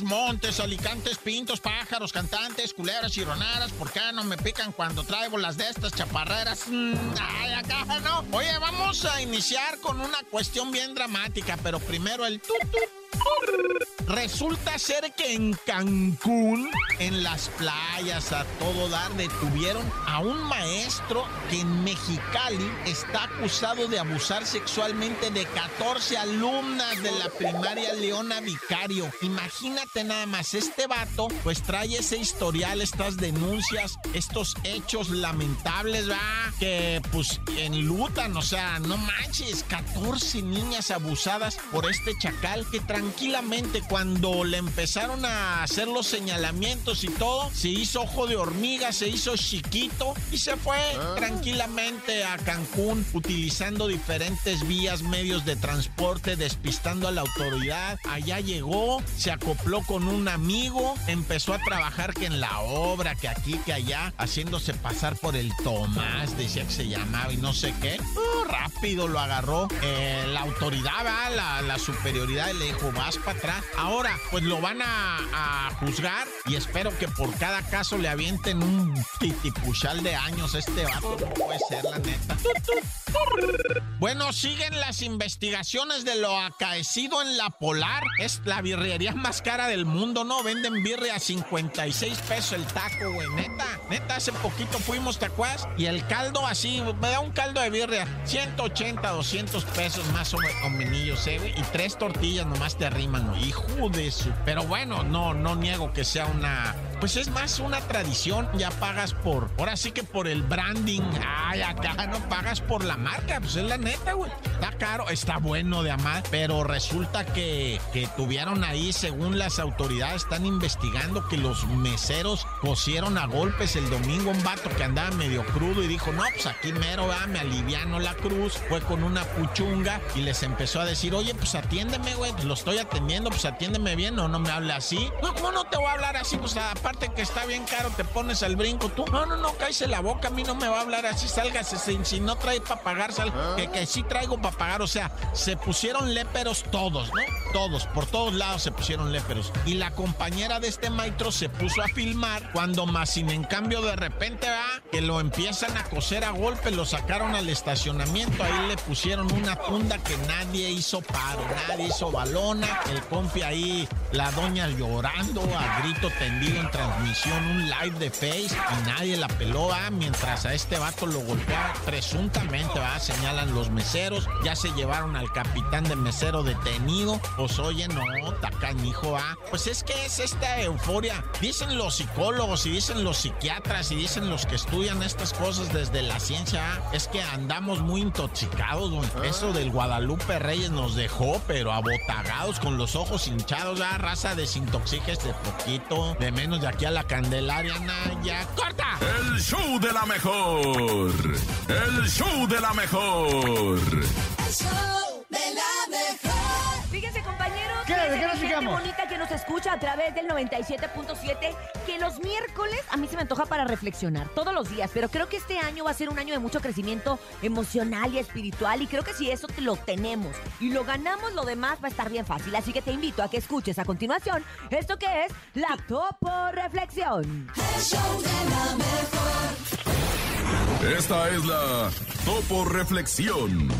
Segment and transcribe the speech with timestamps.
[0.00, 3.70] Montes, alicantes, pintos, pájaros, cantantes, culebras y ronaras.
[3.72, 6.64] ¿Por qué no me pican cuando traigo las de estas chaparreras?
[6.68, 8.24] Mm, ay, acá no.
[8.32, 13.02] Oye, vamos a iniciar con una cuestión bien dramática, pero primero el tut, tut.
[14.06, 21.24] Resulta ser que en Cancún, en las playas a todo dar, detuvieron a un maestro
[21.48, 28.40] que en Mexicali está acusado de abusar sexualmente de 14 alumnas de la primaria Leona
[28.40, 29.10] Vicario.
[29.82, 36.52] Imagínate nada más, este vato pues trae ese historial, estas denuncias, estos hechos lamentables, va,
[36.60, 43.82] que pues enlutan, o sea, no manches, 14 niñas abusadas por este chacal que tranquilamente
[43.88, 49.08] cuando le empezaron a hacer los señalamientos y todo, se hizo ojo de hormiga, se
[49.08, 50.78] hizo chiquito y se fue
[51.16, 57.98] tranquilamente a Cancún utilizando diferentes vías, medios de transporte, despistando a la autoridad.
[58.08, 63.28] Allá llegó, se acopló con un amigo, empezó a trabajar que en la obra, que
[63.28, 67.72] aquí, que allá, haciéndose pasar por el Tomás, decía que se llamaba y no sé
[67.80, 67.98] qué.
[67.98, 70.92] Uh, rápido lo agarró eh, la autoridad.
[71.34, 73.64] La, la superioridad le dijo, vas para atrás.
[73.76, 78.62] Ahora, pues lo van a, a, juzgar y espero que por cada caso le avienten
[78.62, 81.16] un titipuchal de años este vato.
[81.18, 82.36] No puede ser, la neta.
[83.98, 88.02] Bueno, siguen las investigaciones de lo acaecido en la Polar.
[88.18, 90.42] Es la birrería más cara del mundo, ¿no?
[90.42, 93.28] Venden birria a 56 pesos el taco, güey.
[93.34, 95.68] Neta, neta, hace poquito fuimos, ¿te acuerdas?
[95.76, 100.38] Y el caldo así, me da un caldo de birria, 180, 200 pesos más o
[100.38, 101.54] menos, ¿eh?
[101.56, 103.36] Y tres tortillas nomás te arriman, ¿no?
[103.36, 104.30] Hijo de su...
[104.44, 106.74] Pero bueno, no, no niego que sea una...
[107.02, 109.50] Pues es más una tradición, ya pagas por...
[109.58, 111.02] Ahora sí que por el branding.
[111.26, 114.30] Ay, acá no pagas por la marca, pues es la neta, güey.
[114.44, 120.22] Está caro, está bueno de amar, pero resulta que, que tuvieron ahí, según las autoridades,
[120.22, 125.44] están investigando que los meseros cosieron a golpes el domingo un vato que andaba medio
[125.46, 128.52] crudo y dijo, no, pues aquí mero, va, me aliviano la cruz.
[128.68, 132.54] Fue con una puchunga y les empezó a decir, oye, pues atiéndeme, güey, pues lo
[132.54, 135.10] estoy atendiendo, pues atiéndeme bien o no me hable así.
[135.20, 136.36] No, ¿cómo no te voy a hablar así?
[136.36, 139.04] Pues aparte que está bien caro, te pones al brinco tú.
[139.06, 141.78] No, no, no, cállese la boca, a mí no me va a hablar así, sálgase,
[141.78, 145.10] si, si no trae para pagar, sal, que, que sí traigo para pagar, o sea,
[145.32, 147.22] se pusieron léperos todos, ¿no?
[147.52, 149.52] Todos, por todos lados se pusieron léperos.
[149.66, 153.82] Y la compañera de este maestro se puso a filmar cuando más sin en cambio
[153.82, 158.68] de repente va que lo empiezan a coser a golpe, lo sacaron al estacionamiento, ahí
[158.68, 164.30] le pusieron una funda que nadie hizo paro, nadie hizo balona, el confi ahí, la
[164.32, 169.68] doña llorando a grito tendido en transmisión, un live de Face y nadie la peló,
[169.68, 169.90] ¿va?
[169.90, 175.30] mientras a este vato lo golpea presuntamente, va, señalan los meseros, ya se llevaron al
[175.32, 178.02] capitán de mesero detenido, pues oye, no,
[178.40, 179.36] tacanijo, va.
[179.50, 181.24] Pues es que es esta euforia.
[181.40, 186.02] Dicen los psicólogos y dicen los psiquiatras y dicen los que estudian estas cosas desde
[186.02, 189.08] la ciencia, es que andamos muy intoxicados, güey.
[189.24, 195.34] Eso del Guadalupe Reyes nos dejó, pero abotagados, con los ojos hinchados, ya raza, desintoxíquese
[195.44, 197.74] poquito, de menos de aquí a la Candelaria,
[198.22, 198.96] ya, ¡corta!
[199.00, 201.12] El show de la mejor.
[201.68, 203.80] El show de la mejor.
[203.80, 205.01] El show
[208.12, 208.74] ¿De qué nos fijamos?
[208.74, 211.56] bonita que nos escucha a través del 97.7,
[211.86, 215.30] que los miércoles a mí se me antoja para reflexionar todos los días, pero creo
[215.30, 218.86] que este año va a ser un año de mucho crecimiento emocional y espiritual y
[218.86, 222.10] creo que si eso te lo tenemos y lo ganamos, lo demás va a estar
[222.10, 222.54] bien fácil.
[222.54, 227.50] Así que te invito a que escuches a continuación esto que es la Topo Reflexión.
[227.56, 229.32] El show de la mejor.
[230.98, 231.90] Esta es la
[232.26, 233.70] Topo Reflexión.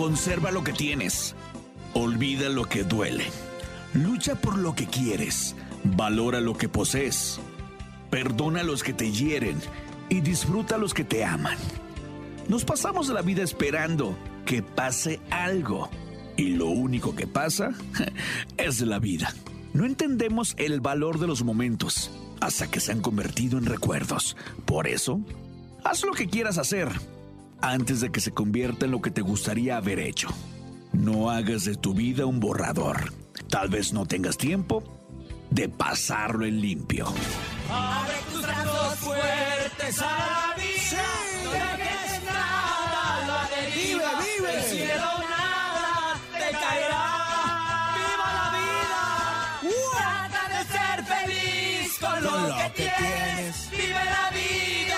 [0.00, 1.34] Conserva lo que tienes.
[1.92, 3.26] Olvida lo que duele.
[3.92, 5.54] Lucha por lo que quieres.
[5.84, 7.38] Valora lo que posees.
[8.08, 9.60] Perdona a los que te hieren
[10.08, 11.58] y disfruta a los que te aman.
[12.48, 14.16] Nos pasamos la vida esperando
[14.46, 15.90] que pase algo.
[16.34, 17.72] Y lo único que pasa
[18.56, 19.34] es la vida.
[19.74, 22.10] No entendemos el valor de los momentos
[22.40, 24.34] hasta que se han convertido en recuerdos.
[24.64, 25.20] Por eso,
[25.84, 26.88] haz lo que quieras hacer
[27.62, 30.28] antes de que se convierta en lo que te gustaría haber hecho.
[30.92, 33.12] No hagas de tu vida un borrador.
[33.48, 34.82] Tal vez no tengas tiempo
[35.50, 37.06] de pasarlo en limpio.
[37.70, 40.70] Abre tus brazos fuertes a la vida.
[40.88, 40.96] Sí.
[41.44, 44.10] No dejes nada la deriva.
[44.20, 44.58] Vive, vive.
[44.58, 47.06] El cielo nada te caerá.
[47.96, 49.02] ¡Viva la vida!
[49.62, 49.90] Uh.
[49.96, 52.96] Trata de ser feliz con, lo, que, tienes.
[52.96, 53.70] tienes.
[53.70, 54.89] Vive la vida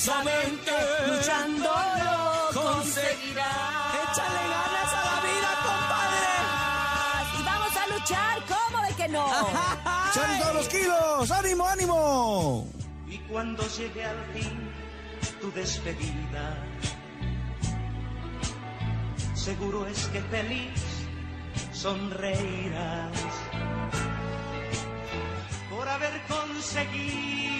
[0.00, 0.72] intensamente,
[1.08, 3.94] luchándolo conseguirás.
[4.02, 5.50] Échale ganas a la vida,
[7.38, 9.26] Y vamos a luchar, ¿cómo de que no?
[10.10, 11.30] ¡Echan todos los kilos!
[11.30, 12.66] ¡Ánimo, ánimo!
[13.08, 14.70] Y cuando llegue al fin
[15.40, 16.56] tu despedida,
[19.34, 20.80] seguro es que feliz
[21.72, 23.12] sonreirás
[25.70, 27.59] por haber conseguido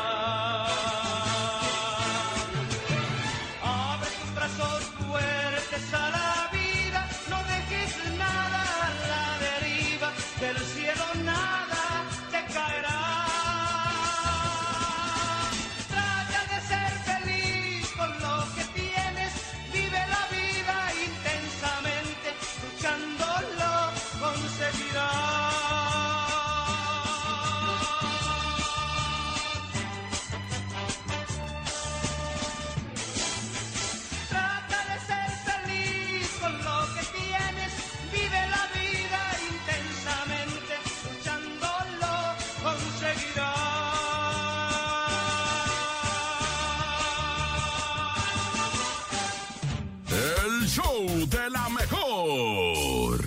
[51.01, 53.19] Show de la mejor.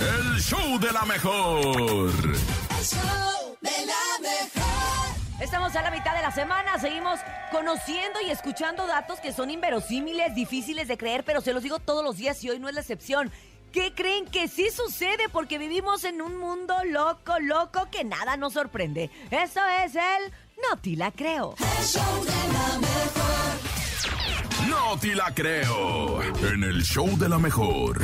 [0.00, 2.10] El show de la mejor.
[2.10, 5.40] El show de la mejor.
[5.40, 7.20] Estamos a la mitad de la semana, seguimos
[7.50, 12.02] conociendo y escuchando datos que son inverosímiles, difíciles de creer, pero se los digo todos
[12.04, 13.30] los días y hoy no es la excepción.
[13.72, 15.28] ¿Qué creen que sí sucede?
[15.30, 19.10] Porque vivimos en un mundo loco, loco, que nada nos sorprende.
[19.30, 20.32] Eso es el
[20.70, 21.54] No te la creo.
[21.58, 23.41] El show de la mejor.
[24.72, 26.22] No te la creo.
[26.22, 28.00] En el show de la mejor.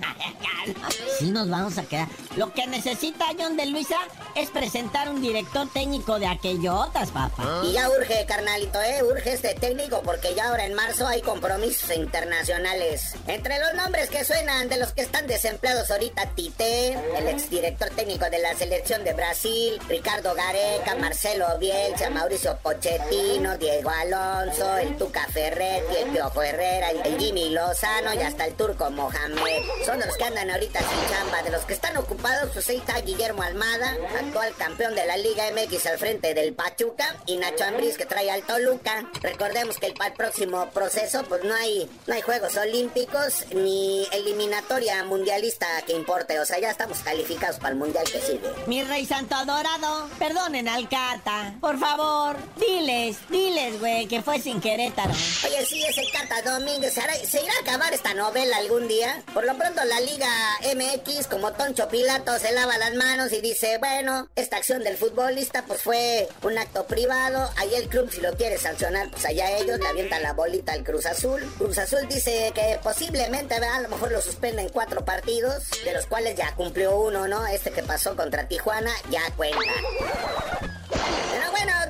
[1.19, 2.09] Sí nos vamos a quedar.
[2.37, 3.97] Lo que necesita John de Luisa
[4.37, 7.63] es presentar un director técnico de aquellotas, papá.
[7.65, 9.03] Y ya urge, carnalito, ¿eh?
[9.03, 13.17] Urge este técnico porque ya ahora en marzo hay compromisos internacionales.
[13.27, 18.29] Entre los nombres que suenan de los que están desempleados ahorita, Tite, el exdirector técnico
[18.31, 25.25] de la selección de Brasil, Ricardo Gareca, Marcelo Bielsa, Mauricio Pochettino, Diego Alonso, el Tuca
[25.33, 29.63] Ferretti, el Piojo Herrera, el Jimmy Lozano y hasta el turco Mohamed.
[29.87, 31.45] Son los que andan ahorita sin chamba.
[31.45, 35.87] De los que están ocupados, pues ahí Guillermo Almada, actual campeón de la Liga MX
[35.87, 39.09] al frente del Pachuca, y Nacho Ambriz que trae al Toluca.
[39.23, 45.05] Recordemos que para el próximo proceso, pues no hay, no hay Juegos Olímpicos ni eliminatoria
[45.05, 46.41] mundialista que importe.
[46.41, 48.51] O sea, ya estamos calificados para el mundial que sigue.
[48.67, 51.55] Mi rey santo adorado, perdonen al Cata.
[51.61, 52.08] Por favor,
[52.57, 55.11] diles, diles, güey, que fue sin Querétaro.
[55.11, 56.95] Oye, sí, es el Cata Domínguez.
[56.95, 59.23] ¿Se, irá a acabar esta novela algún día?
[59.35, 60.29] Por lo pronto, la Liga
[60.75, 65.65] MX, como Toncho Pilato, se lava las manos y dice: Bueno, esta acción del futbolista,
[65.67, 67.51] pues fue un acto privado.
[67.57, 70.85] Ahí el club, si lo quiere sancionar, pues allá ellos le avientan la bolita al
[70.85, 71.43] Cruz Azul.
[71.59, 76.37] Cruz Azul dice que posiblemente, a lo mejor lo suspenden cuatro partidos, de los cuales
[76.37, 77.47] ya cumplió uno, ¿no?
[77.47, 79.59] Este que pasó contra Tijuana, ya cuenta.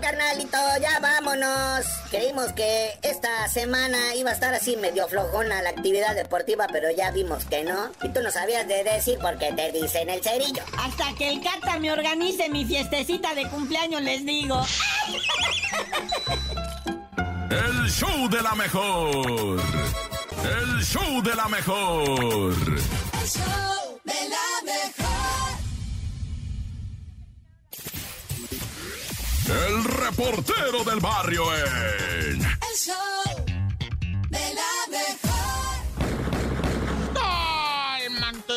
[0.09, 1.85] Carnalito, ya vámonos.
[2.11, 7.11] Creímos que esta semana iba a estar así medio flojona la actividad deportiva, pero ya
[7.11, 7.91] vimos que no.
[8.03, 10.63] Y tú no sabías de decir porque te dicen el cerillo.
[10.79, 14.65] Hasta que el Cata me organice mi fiestecita de cumpleaños, les digo.
[17.51, 19.61] El show de la mejor.
[20.43, 22.55] El show de la mejor.
[22.55, 24.38] El show de la
[29.49, 32.43] El reportero del barrio en.
[32.43, 33.45] El show
[34.29, 34.78] de la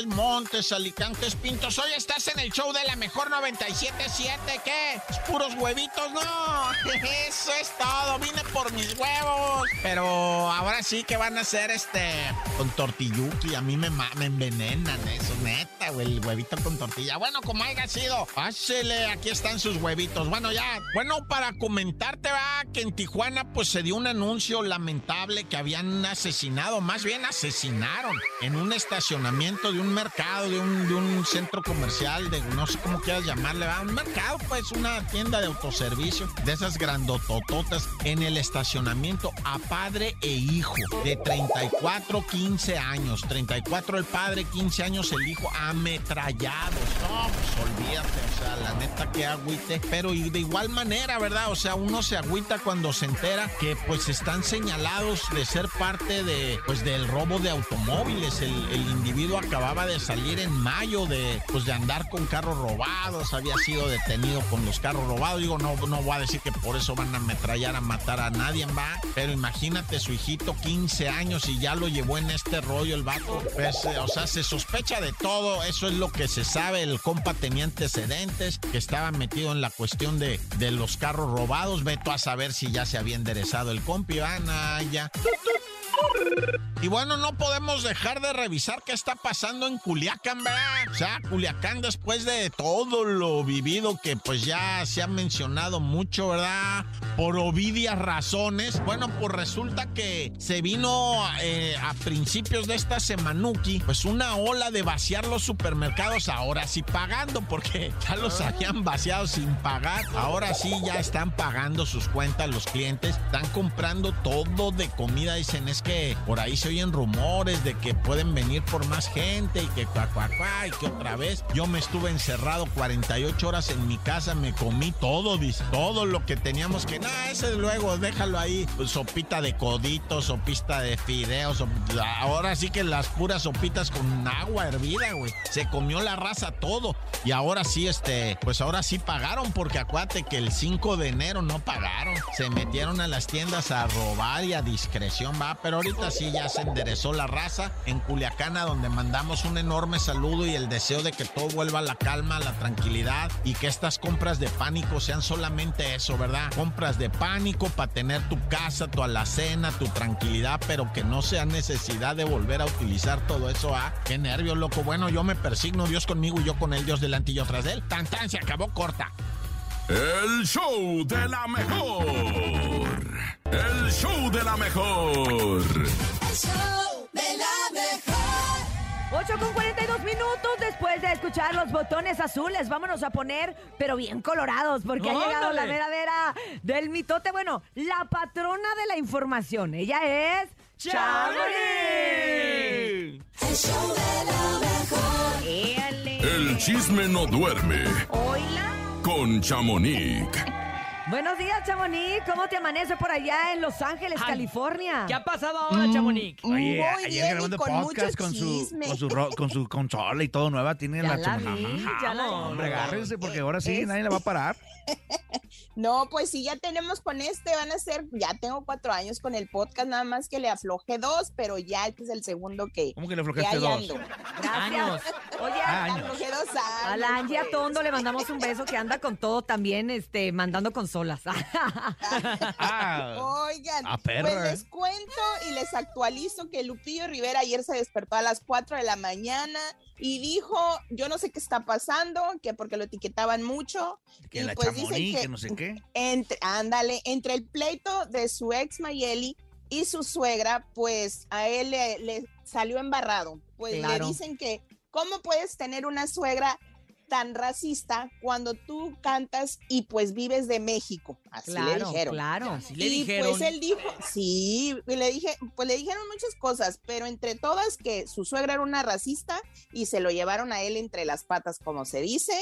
[0.08, 1.77] Montes, Alicantes, Pintos.
[1.79, 4.62] Hoy estás en el show de la mejor 97.7.
[4.63, 5.01] ¿Qué?
[5.10, 6.12] ¿Es puros huevitos?
[6.12, 6.72] No,
[7.27, 8.20] eso es todo.
[8.20, 9.70] Vine por mis huevos.
[9.84, 10.03] Pero
[10.51, 12.12] ahora sí que van a hacer este
[12.58, 13.55] con tortilluki.
[13.55, 16.08] A mí me, me envenenan eso, neta, güey.
[16.08, 17.17] El huevito con tortilla.
[17.17, 19.08] Bueno, como haya sido, pásele.
[19.08, 20.30] Aquí están sus huevitos.
[20.30, 20.80] Bueno, ya.
[20.93, 26.06] Bueno, para comentarte, va, que en Tijuana, pues se dio un anuncio lamentable que habían
[26.06, 31.62] asesinado, más bien asesinaron en un estacionamiento de un mercado, de un, de un centro
[31.62, 33.82] comercial, de no sé cómo quieras llamarle, ¿va?
[33.82, 40.15] un mercado, pues una tienda de autoservicio, de esas grandotototas, en el estacionamiento a padre
[40.21, 46.73] e hijo, de 34, 15 años, 34 el padre, 15 años el hijo, ametrallados.
[47.01, 51.51] No, pues olvídate, o sea, la neta que agüite, pero de igual manera, ¿verdad?
[51.51, 56.23] O sea, uno se agüita cuando se entera que pues están señalados de ser parte
[56.23, 58.41] de, pues del robo de automóviles.
[58.41, 63.34] El, el individuo acababa de salir en mayo de, pues de andar con carros robados,
[63.34, 65.41] había sido detenido con los carros robados.
[65.41, 68.30] Digo, no, no voy a decir que por eso van a ametrallar, a matar a
[68.30, 69.00] nadie, va.
[69.15, 73.44] Pero imagínate su hijito, 15 años y ya lo llevó en este rollo el vato.
[73.54, 76.84] Pues, eh, o sea, se sospecha de todo, eso es lo que se sabe.
[76.84, 81.84] El compa tenía antecedentes, que estaba metido en la cuestión de, de los carros robados.
[81.84, 84.46] Veto a saber si ya se había enderezado el compi, van
[84.91, 85.12] ya.
[86.82, 90.88] Y bueno, no podemos dejar de revisar qué está pasando en Culiacán, ¿verdad?
[90.89, 96.30] O sea, Culiacán después de todo lo vivido que pues ya se ha mencionado mucho,
[96.30, 96.86] ¿verdad?
[97.17, 98.84] Por obvias razones.
[98.84, 104.71] Bueno, pues resulta que se vino eh, a principios de esta semanuki, pues una ola
[104.71, 110.04] de vaciar los supermercados, ahora sí pagando, porque ya los habían vaciado sin pagar.
[110.15, 115.67] Ahora sí ya están pagando sus cuentas los clientes, están comprando todo de comida, dicen,
[115.67, 119.67] es que por ahí se oyen rumores de que pueden venir por más gente y
[119.67, 121.44] que cuá, cuá, cuá, y que otra vez.
[121.54, 126.26] Yo me estuve encerrado 48 horas en mi casa, me comí todo, dice, todo lo
[126.26, 131.63] que teníamos que, nada, ese luego déjalo ahí, sopita de coditos, sopita de fideos,
[132.22, 136.96] ahora sí que las puras sopitas con agua hervida, güey, se comió la raza todo
[137.24, 141.41] y ahora sí, este, pues ahora sí pagaron porque acuérdate que el 5 de enero
[141.41, 146.12] no pagaron, se metieron a las tiendas a robar y a discreción, va, pero ahorita
[146.12, 150.55] sí ya se enderezó la raza en Culiacán, a donde mandamos un enorme saludo y
[150.55, 153.99] el deseo de que todo vuelva a la calma, a la tranquilidad y que estas
[153.99, 156.51] compras de pánico sean solamente eso, ¿verdad?
[156.55, 161.45] Compras de pánico para tener tu casa, tu alacena, tu tranquilidad, pero que no sea
[161.45, 163.93] necesidad de volver a utilizar todo eso, ¿ah?
[164.05, 164.84] Qué nervios, loco.
[164.84, 167.65] Bueno, yo me persigno, Dios conmigo y yo con él, Dios delante y yo tras
[167.65, 167.84] él.
[167.88, 169.12] Tan, se acabó corta.
[169.88, 172.90] El show de la mejor.
[173.46, 175.62] El show de la mejor.
[175.62, 178.22] El show de la mejor.
[179.13, 182.70] 8 con 42 minutos después de escuchar los botones azules.
[182.70, 187.32] Vámonos a poner, pero bien colorados, porque ha llegado la vera vera del mitote.
[187.32, 189.74] Bueno, la patrona de la información.
[189.74, 190.50] Ella es.
[190.78, 191.41] ¡Chamonix!
[193.41, 195.44] El show de la mejor.
[195.46, 196.20] ¡Éale!
[196.36, 198.72] El chisme no duerme Oila.
[199.04, 200.28] con Chamonix.
[201.12, 202.24] Buenos días, Chamonix.
[202.26, 205.04] ¿Cómo te amanece por allá en Los Ángeles, Ay, California?
[205.08, 206.41] ¿Qué ha pasado ahora, Chamonix?
[206.43, 208.88] Oye, Muy ayer bien, y grabando con podcast con su, chisme.
[208.88, 212.13] con su ro- con su consola y todo nueva, tiene Ya la la vi, ya
[212.13, 212.30] la vi.
[212.30, 214.56] Hombre, agárrense porque ahora sí Es- nadie la va a parar.
[215.75, 219.36] No, pues sí, ya tenemos con este, van a ser, ya tengo cuatro años con
[219.36, 222.93] el podcast, nada más que le aflojé dos, pero ya este es el segundo que,
[222.93, 223.71] ¿Cómo que le aflojaste dos?
[223.77, 223.93] ando.
[223.95, 224.51] Gracias.
[224.53, 225.01] Años.
[225.39, 226.05] Oye, Ah, Le años.
[226.12, 226.60] aflojé dos años.
[226.86, 227.47] a la Angie pues.
[227.47, 231.21] Atondo le mandamos un beso que anda con todo también, este, mandando consolas.
[232.57, 237.75] Ah, Oigan, Ah, perra, pues les cuento y les actualizo que Lupillo Rivera ayer se
[237.75, 239.60] despertó a las 4 de la mañana
[240.03, 240.57] y dijo,
[240.89, 243.99] yo no sé qué está pasando, que porque lo etiquetaban mucho.
[244.31, 245.75] que y la pues dicen que- que no sé qué.
[245.93, 249.37] Entre, ándale, entre el pleito de su ex Mayeli
[249.69, 253.39] y su suegra, pues a él le, le salió embarrado.
[253.57, 254.05] Pues Claro.
[254.05, 256.57] le dicen que, ¿cómo puedes tener una suegra
[257.12, 261.19] tan racista cuando tú cantas y pues vives de México?
[261.30, 262.13] Así le dijeron.
[262.13, 262.52] claro.
[262.52, 263.32] Así le y dijeron.
[263.32, 267.76] pues él dijo, sí, y le dije, pues le dijeron muchas cosas, pero entre todas
[267.76, 269.41] que su suegra era una racista
[269.74, 272.34] y se lo llevaron a él entre las patas, como se dice.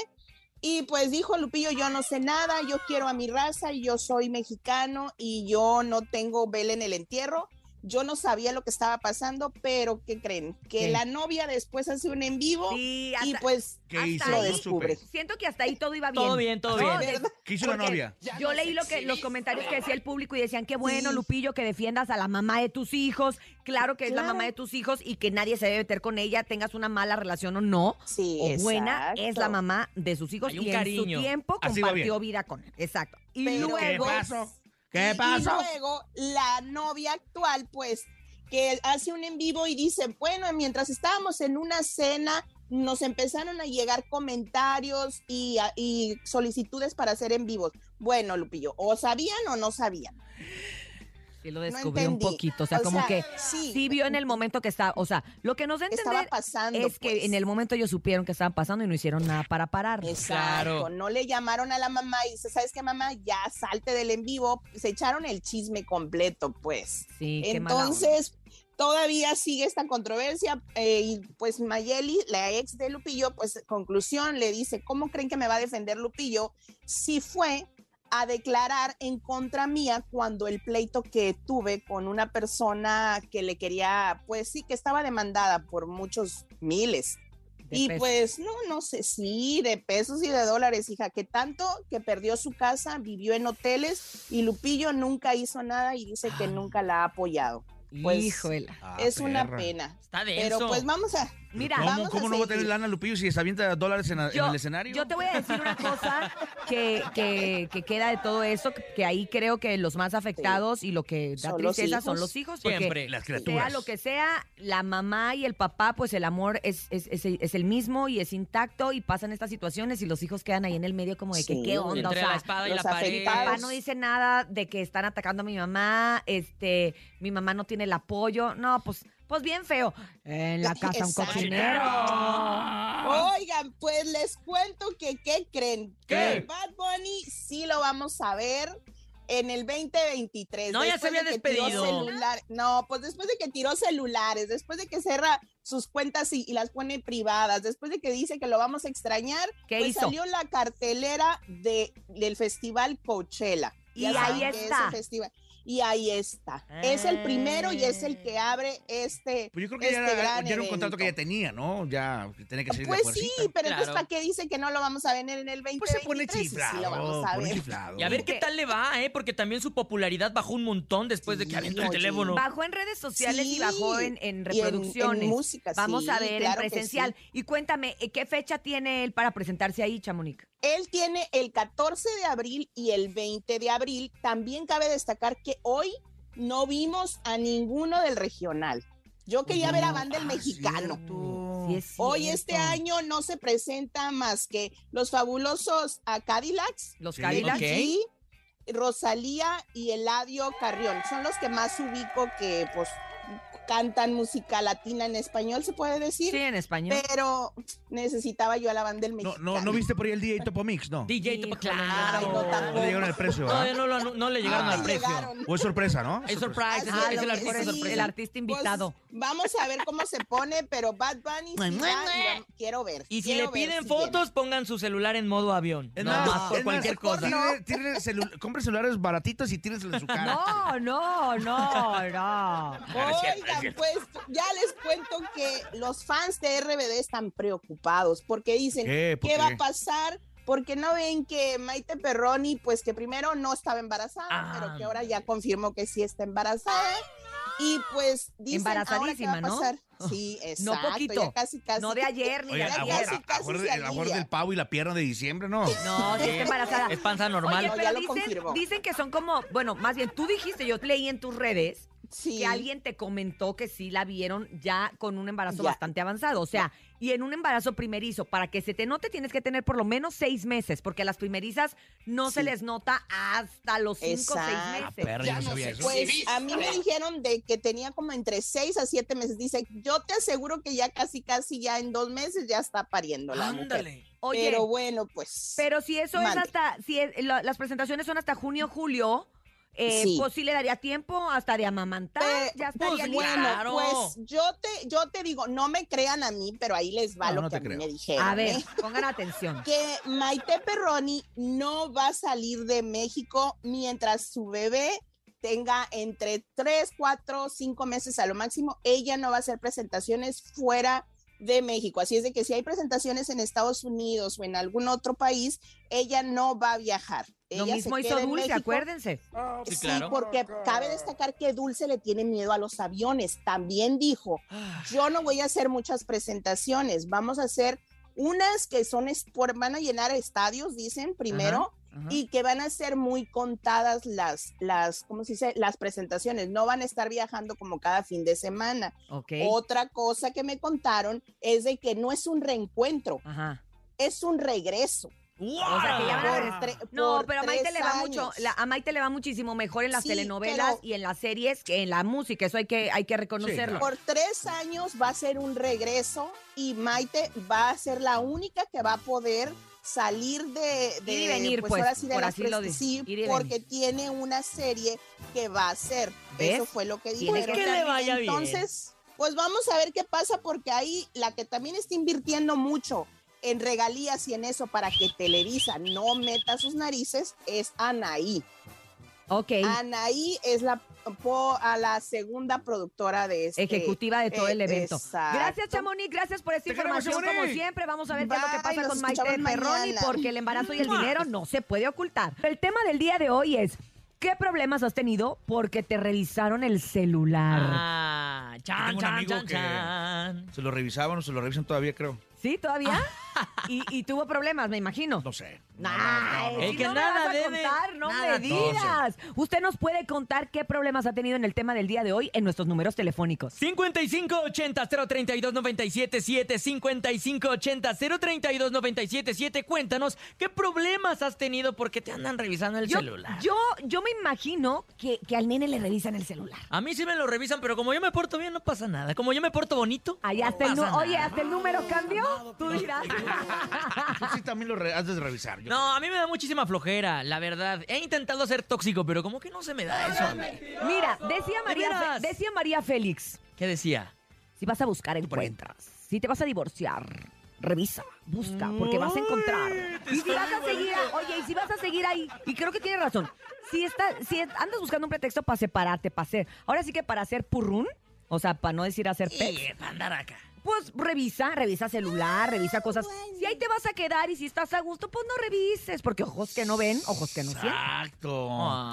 [0.61, 4.29] Y pues dijo Lupillo, yo no sé nada, yo quiero a mi raza, yo soy
[4.29, 7.49] mexicano y yo no tengo vela en el entierro.
[7.81, 10.55] Yo no sabía lo que estaba pasando, pero ¿qué creen?
[10.67, 10.89] Que ¿Qué?
[10.89, 14.29] la novia después hace un en vivo Sí, y pues ¿Qué hasta hizo?
[14.29, 14.95] lo descubre.
[14.95, 16.23] Siento que hasta ahí todo iba bien.
[16.25, 17.21] Todo bien, todo No, bien.
[17.43, 18.15] ¿Qué hizo la novia?
[18.39, 21.15] Yo leí lo que, los comentarios que decía el público y decían, qué bueno, Sí.
[21.15, 23.37] Lupillo, que defiendas a la mamá de tus hijos.
[23.63, 26.17] Claro que es la mamá de tus hijos y que nadie se debe meter con
[26.17, 27.95] ella, tengas una mala relación o no.
[28.05, 31.17] Sí, o buena, es la mamá de sus hijos Hay un y en cariño.
[31.19, 32.73] su tiempo Así compartió vida con él.
[32.77, 33.17] Exacto.
[33.33, 34.05] Y Pero- ¿Qué luego...
[34.05, 34.51] pasó?
[34.91, 35.51] ¿Qué Y- pasó?
[35.61, 38.05] Y luego la novia actual, pues,
[38.49, 43.61] que hace un en vivo y dice, bueno, mientras estábamos en una cena, nos empezaron
[43.61, 47.71] a llegar comentarios y, y solicitudes para hacer en vivos.
[47.99, 50.15] Bueno, Lupillo, o sabían o no sabían.
[51.41, 53.71] Sí lo No descubrió un poquito, o sea, O como sea, que sí.
[53.73, 56.09] sí vio en el momento que estaba, o sea, lo que nos da a Estaba
[56.19, 56.79] entender pasando.
[56.79, 57.23] es que pues.
[57.23, 60.03] en el momento ellos supieron que estaban pasando y no hicieron nada para parar.
[60.05, 60.33] Exacto,
[60.83, 60.89] Claro.
[60.89, 63.13] no le llamaron a la mamá y dice, ¿sabes qué, mamá?
[63.23, 64.61] Ya salte del en vivo.
[64.75, 67.05] Se echaron el chisme completo, pues.
[67.17, 67.41] Sí.
[67.45, 68.33] Entonces,
[68.75, 74.51] todavía sigue esta controversia eh, y pues Mayeli, la ex de Lupillo, pues conclusión le
[74.51, 76.53] dice, ¿cómo creen que me va a defender Lupillo
[76.85, 77.67] si fue
[78.11, 83.57] a declarar en contra mía cuando el pleito que tuve con una persona que le
[83.57, 87.17] quería, pues sí, que estaba demandada por muchos miles.
[87.69, 87.99] De y pesos.
[87.99, 92.35] pues no, no sé, sí, de pesos y de dólares, hija, que tanto que perdió
[92.35, 97.01] su casa, vivió en hoteles y Lupillo nunca hizo nada y dice que nunca la
[97.01, 97.63] ha apoyado.
[98.01, 98.67] Pues, Híjole.
[98.81, 99.97] Ah, es una pena.
[100.01, 100.67] Está Pero denso.
[100.67, 101.31] pues vamos a...
[101.51, 104.09] Mira, ¿Cómo, vamos a cómo no va a tener lana Lupillo si se avienta dólares
[104.11, 104.93] en, el escenario?
[104.95, 106.31] Yo te voy a decir una cosa
[106.67, 110.91] que, que, que queda de todo eso, que ahí creo que los más afectados y
[110.91, 113.09] lo que da Son los tristeza son los hijos, porque Siempre.
[113.09, 113.73] Las sea criaturas.
[113.73, 117.55] lo que sea, la mamá y el papá, pues el amor es, es, es- es
[117.55, 120.83] el mismo y es intacto y pasan estas situaciones y los hijos quedan ahí en
[120.83, 122.83] el medio como de que Sí, qué onda, o Entre sea, la espada y la
[122.83, 123.07] pared.
[123.07, 123.45] afectados.
[123.45, 127.63] papá no dice nada de que están atacando a mi mamá, este, mi mamá no
[127.63, 129.93] tiene el apoyo, no, pues, pues bien feo.
[130.25, 131.31] En la casa un Exacto.
[131.33, 131.81] cochinero.
[133.35, 135.95] Oigan, pues les cuento que, ¿qué creen?
[136.07, 136.15] ¿Qué?
[136.15, 138.81] Que Bad Bunny sí lo vamos a ver
[139.27, 140.71] en el 2023.
[140.73, 141.85] No, ya se había de despedido.
[141.85, 146.43] celular- no, pues después de que tiró celulares, después de que cerra sus cuentas y,
[146.47, 149.91] y las pone privadas, después de que dice que lo vamos a extrañar, ¿Qué pues
[149.91, 150.01] hizo?
[150.01, 153.73] salió la cartelera de, del festival Coachella.
[153.95, 154.89] Y ahí que ese está.
[154.91, 155.31] festival-
[155.69, 156.65] Y ahí está.
[156.81, 160.13] Es el primero y es el que abre este, Pues yo creo que ya este
[160.13, 161.85] era, gran ya era un contrato que ya tenía, ¿no?
[161.87, 163.93] Ya tenía que salir Pues sí, pero entonces.
[163.93, 165.79] ¿para qué dice que no lo vamos a ver en el 2023?
[165.79, 167.53] Pues se pone Sí, sí chiflado, lo vamos a ver.
[167.53, 167.99] chiflado.
[167.99, 169.11] Y a ver qué tal le va, ¿eh?
[169.11, 172.33] Porque también su popularidad bajó un montón después de que aventó el teléfono.
[172.33, 175.21] Bajó en redes sociales y bajó en, en Y en- reproducciones.
[175.21, 177.15] en música, Vamos sí, a ver claro en presencial.
[177.31, 180.45] Y cuéntame, ¿eh, ¿qué fecha tiene él para presentarse ahí, Chamonix?
[180.61, 184.11] Él tiene el 14 de abril y el 20 de abril.
[184.21, 185.91] También cabe destacar que hoy
[186.35, 188.83] no vimos a ninguno del regional.
[189.25, 190.99] Yo quería ver a Banda el Mexicano.
[191.67, 196.95] Sí es Hoy este año no se presenta más que los fabulosos a Cadillacs.
[196.99, 197.61] Los Sí, Cadillacs.
[197.61, 198.05] Y
[198.67, 200.97] Rosalía y Eladio Carrión.
[201.09, 202.89] Son los que más ubico que pues
[203.67, 206.31] cantan música latina en español, se puede decir.
[206.31, 206.97] Sí, en español.
[207.07, 207.53] Pero
[207.91, 209.53] necesitaba yo a la banda del No, mexicano.
[209.57, 210.89] no, ¿no viste por ahí el DJ Topo Mix?
[210.89, 211.05] No.
[211.05, 211.79] DJ Topo, claro.
[212.19, 212.41] Ay, no.
[212.73, 214.73] No le llegaron el precio, no, no le llegaron Ah.
[214.73, 215.07] al precio.
[215.07, 215.43] Llegaron.
[215.47, 216.23] O es sorpresa, ¿no?
[216.27, 217.81] Es surprise, es, Ah, es el artista sí.
[217.91, 218.93] El artista Pues, invitado.
[219.11, 223.05] vamos a ver cómo se pone, pero Bad Bunny sí va, quiero ver.
[223.09, 225.91] Y si le piden si fotos, pongan su celular en modo avión.
[225.95, 227.27] Es no más, más por es cualquier más, cosa.
[227.27, 230.25] tiene- tiene celu- compre celulares baratitos y tírenselo en su cara.
[230.25, 232.77] No, no, no, no.
[233.35, 239.17] Oigan, pues ya les cuento que los fans de RBD están preocupados porque dicen, ¿Qué?
[239.19, 240.19] ¿Por ¿qué va a pasar?
[240.45, 244.57] Porque no ven que Maite Perroni, pues que primero no estaba embarazada, Ah.
[244.59, 246.89] pero que ahora ya confirmó que sí está embarazada.
[247.61, 249.47] Y pues dicen, ¿ahora qué va Embarazadísima, a ¿no?
[249.59, 249.75] pasar?
[250.09, 250.81] Sí, exacto.
[250.81, 251.21] No poquito.
[251.25, 251.81] ya casi, casi.
[251.81, 253.05] No de ayer ni de ayer.
[253.05, 254.15] casi, a- casi acuerde- se a lo mejor alivia.
[254.15, 255.65] del pavo y la pierna de diciembre, ¿no.
[255.65, 256.87] No, sí está embarazada.
[256.87, 257.57] Es panza normal.
[257.57, 260.65] Oye, No, pero ya lo dicen, dicen que son como, bueno, más bien tú dijiste,
[260.65, 262.39] yo leí en tus redes Sí.
[262.39, 265.69] que alguien te comentó que sí la vieron ya con un embarazo Ya.
[265.69, 266.41] bastante avanzado.
[266.41, 269.63] O sea, y en un embarazo primerizo, para que se te note tienes que tener
[269.63, 273.99] por lo menos seis meses, porque a las primerizas no se les nota hasta los
[273.99, 274.93] cinco o seis meses.
[275.05, 275.83] Perra, Ya no sabía eso.
[275.83, 279.37] Pues a mí me dijeron de que tenía como entre seis a siete meses.
[279.37, 283.33] Dice, yo te aseguro que ya casi, casi ya en dos meses ya está pariendo
[283.35, 283.61] la mujer.
[283.63, 284.05] Ándale.
[284.21, 285.53] Oye, Pero bueno, pues.
[285.55, 286.39] Pero si eso Mande.
[286.41, 289.25] es hasta, si es- la- las presentaciones son hasta junio, julio,
[289.79, 290.17] eh, Sí.
[290.19, 293.49] pues sí le daría tiempo hasta de amamantar, Eh, ya pues, estaría bueno, listo.
[293.49, 293.73] Claro.
[293.73, 297.29] pues yo te, yo te digo, no me crean a mí, pero ahí les va
[297.29, 298.25] No, lo no que a mí me dijeron.
[298.27, 298.65] A ver, ¿eh?
[298.81, 299.63] pongan atención.
[299.65, 304.91] Que Maite Perroni no va a salir de México mientras su bebé
[305.41, 308.77] tenga entre 3, 4, 5 meses a lo máximo.
[308.83, 311.07] Ella no va a hacer presentaciones fuera
[311.39, 312.01] de México.
[312.01, 315.61] Así es de que si hay presentaciones en Estados Unidos o en algún otro país,
[315.89, 317.25] ella no va a viajar.
[317.51, 318.57] Lo Ella se mismo hizo Dulce, México.
[318.59, 319.19] acuérdense.
[319.65, 320.09] Sí, Sí, claro.
[320.11, 323.39] porque cabe destacar que Dulce le tiene miedo a los aviones.
[323.43, 324.39] También dijo,
[324.91, 327.79] yo no voy a hacer muchas presentaciones, vamos a hacer
[328.15, 332.07] unas que son, es- por- van a llenar estadios, dicen primero, Ajá.
[332.11, 335.53] y que van a ser muy contadas las, las, ¿cómo se dice?
[335.55, 338.93] Las presentaciones, no van a estar viajando como cada fin de semana.
[339.49, 343.63] Otra cosa que me contaron es de que no es un reencuentro, Ajá.
[343.97, 345.09] es un regreso.
[345.41, 347.93] O sea, que ya van a Por ver- tre- No, pero a Maite le va
[347.95, 351.01] mucho, la- a Maite le va muchísimo mejor en las Sí, telenovelas pero- y en
[351.01, 353.79] las series que en la música, eso hay que, hay que reconocerlo.
[353.79, 358.65] Por tres años va a ser un regreso y Maite va a ser la única
[358.65, 362.21] que va a poder salir de, de Ir y venir, pues, ahora sí de por
[362.21, 364.99] las así lo pres- di- sí, ir y porque tiene una serie
[365.33, 366.11] que va a hacer.
[366.37, 366.55] ¿Ves?
[366.55, 367.55] Eso fue lo que Tiene dijeron.
[367.57, 368.29] que Que le vaya bien.
[368.29, 373.07] Entonces, pues vamos a ver qué pasa porque ahí la que también está invirtiendo mucho
[373.41, 378.43] en regalías y en eso para que Televisa no meta sus narices es Anaí.
[379.31, 379.51] Ok.
[379.77, 380.81] Anaí es la
[381.21, 384.95] po- a la segunda productora de este Ejecutiva de todo el eh, evento.
[384.95, 385.37] exacto.
[385.37, 386.09] Gracias, Chamonix.
[386.09, 387.35] Gracias por esta Te queremos, información.
[387.35, 390.29] Como siempre, vamos a ver qué es lo que Bye, pasa con Maite Perroni, porque
[390.29, 392.33] el embarazo y el dinero no se puede ocultar.
[392.43, 393.77] El tema del día de hoy es:
[394.19, 397.61] ¿qué problemas has tenido porque te revisaron el celular?
[397.71, 400.53] Ah, chan, Tengo un chan, amigo chan, que- chan.
[400.55, 402.17] Se lo revisaban o se lo revisan todavía, creo.
[402.41, 402.57] ¿Sí?
[402.57, 402.99] ¿Todavía?
[403.67, 405.21] y, y tuvo problemas, me imagino.
[405.23, 405.61] No sé.
[405.81, 409.17] Ay, El si que no me nada vas a debe, contar, no nada me digas.
[409.35, 412.29] Usted nos puede contar qué problemas ha tenido en el tema del día de hoy
[412.33, 413.53] en nuestros números telefónicos.
[413.61, 416.57] 5580-032-977,
[417.99, 419.65] 5580-032-977.
[419.65, 423.39] Cuéntanos, ¿qué problemas has tenido porque te andan revisando el Yo, celular?
[423.41, 426.59] yo, yo me imagino que, que al nene le revisan el celular.
[426.69, 429.15] A mí sí me lo revisan, pero como yo me porto bien, no pasa nada.
[429.15, 431.25] Como yo me porto bonito, Ahí no hasta el nu- pasa Oye, nada.
[431.27, 432.23] hasta el número cambió.
[432.57, 433.03] Tú dirás.
[434.19, 435.59] Tú sí también lo re- has de revisar.
[435.61, 437.83] yo No, a mí me da muchísima flojera, la verdad.
[437.87, 440.23] He intentado ser tóxico, pero como que no se me da eso.
[440.25, 440.43] a mí.
[440.85, 442.21] Mira, decía María, veras?
[442.21, 444.13] Fe- decía María Félix, ¿Qué decía?
[444.59, 445.77] si vas a buscar, encuentras.
[446.09, 447.05] Si te vas a divorciar,
[447.61, 449.71] revisa, busca, porque vas a encontrar.
[450.11, 452.71] Y si vas a seguir, a- oye, y si vas a seguir ahí, y creo
[452.71, 453.29] que tiene razón,
[453.71, 457.21] si, está, si andas buscando un pretexto para separarte, para hacer, ahora sí que para
[457.21, 457.87] hacer purrún,
[458.27, 460.37] o sea, para no decir hacer pez, Sí, para andar acá.
[460.63, 463.05] Pues revisa, revisa celular, revisa cosas.
[463.37, 466.23] Si ahí te vas a quedar y si estás a gusto, pues no revises, porque
[466.23, 467.71] ojos que no ven, ojos que no sienten.
[467.71, 468.49] Exacto.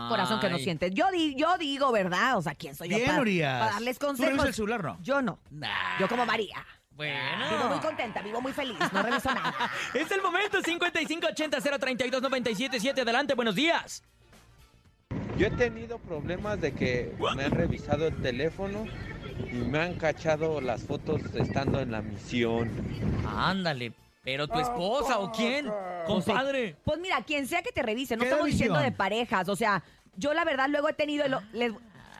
[0.08, 0.64] Corazón que no Ay.
[0.64, 0.90] siente.
[0.92, 2.36] Yo, di- yo digo, ¿verdad?
[2.38, 3.58] O sea, ¿quién soy yo Bien, para, Urias.
[3.60, 4.28] para darles ¿Tú consejos?
[4.30, 4.98] revisas el celular, no?
[5.02, 5.38] Yo no.
[5.50, 5.98] Nah.
[6.00, 6.64] Yo como María.
[6.92, 7.50] Bueno.
[7.50, 9.54] Vivo muy contenta, vivo muy feliz, no reviso nada.
[9.94, 13.02] Es el momento, 5580-032-977.
[13.02, 14.02] Adelante, buenos días.
[15.36, 18.86] Yo he tenido problemas de que me han revisado el teléfono
[19.50, 22.70] y me han cachado las fotos estando en la misión.
[23.26, 23.92] Ándale,
[24.24, 25.70] pero tu esposa o quién,
[26.06, 26.76] compadre.
[26.84, 29.48] Pues mira, quien sea que te revise, no ¿Qué estamos diciendo de parejas.
[29.48, 29.82] O sea,
[30.16, 31.24] yo la verdad luego he tenido.
[31.24, 31.72] el- les,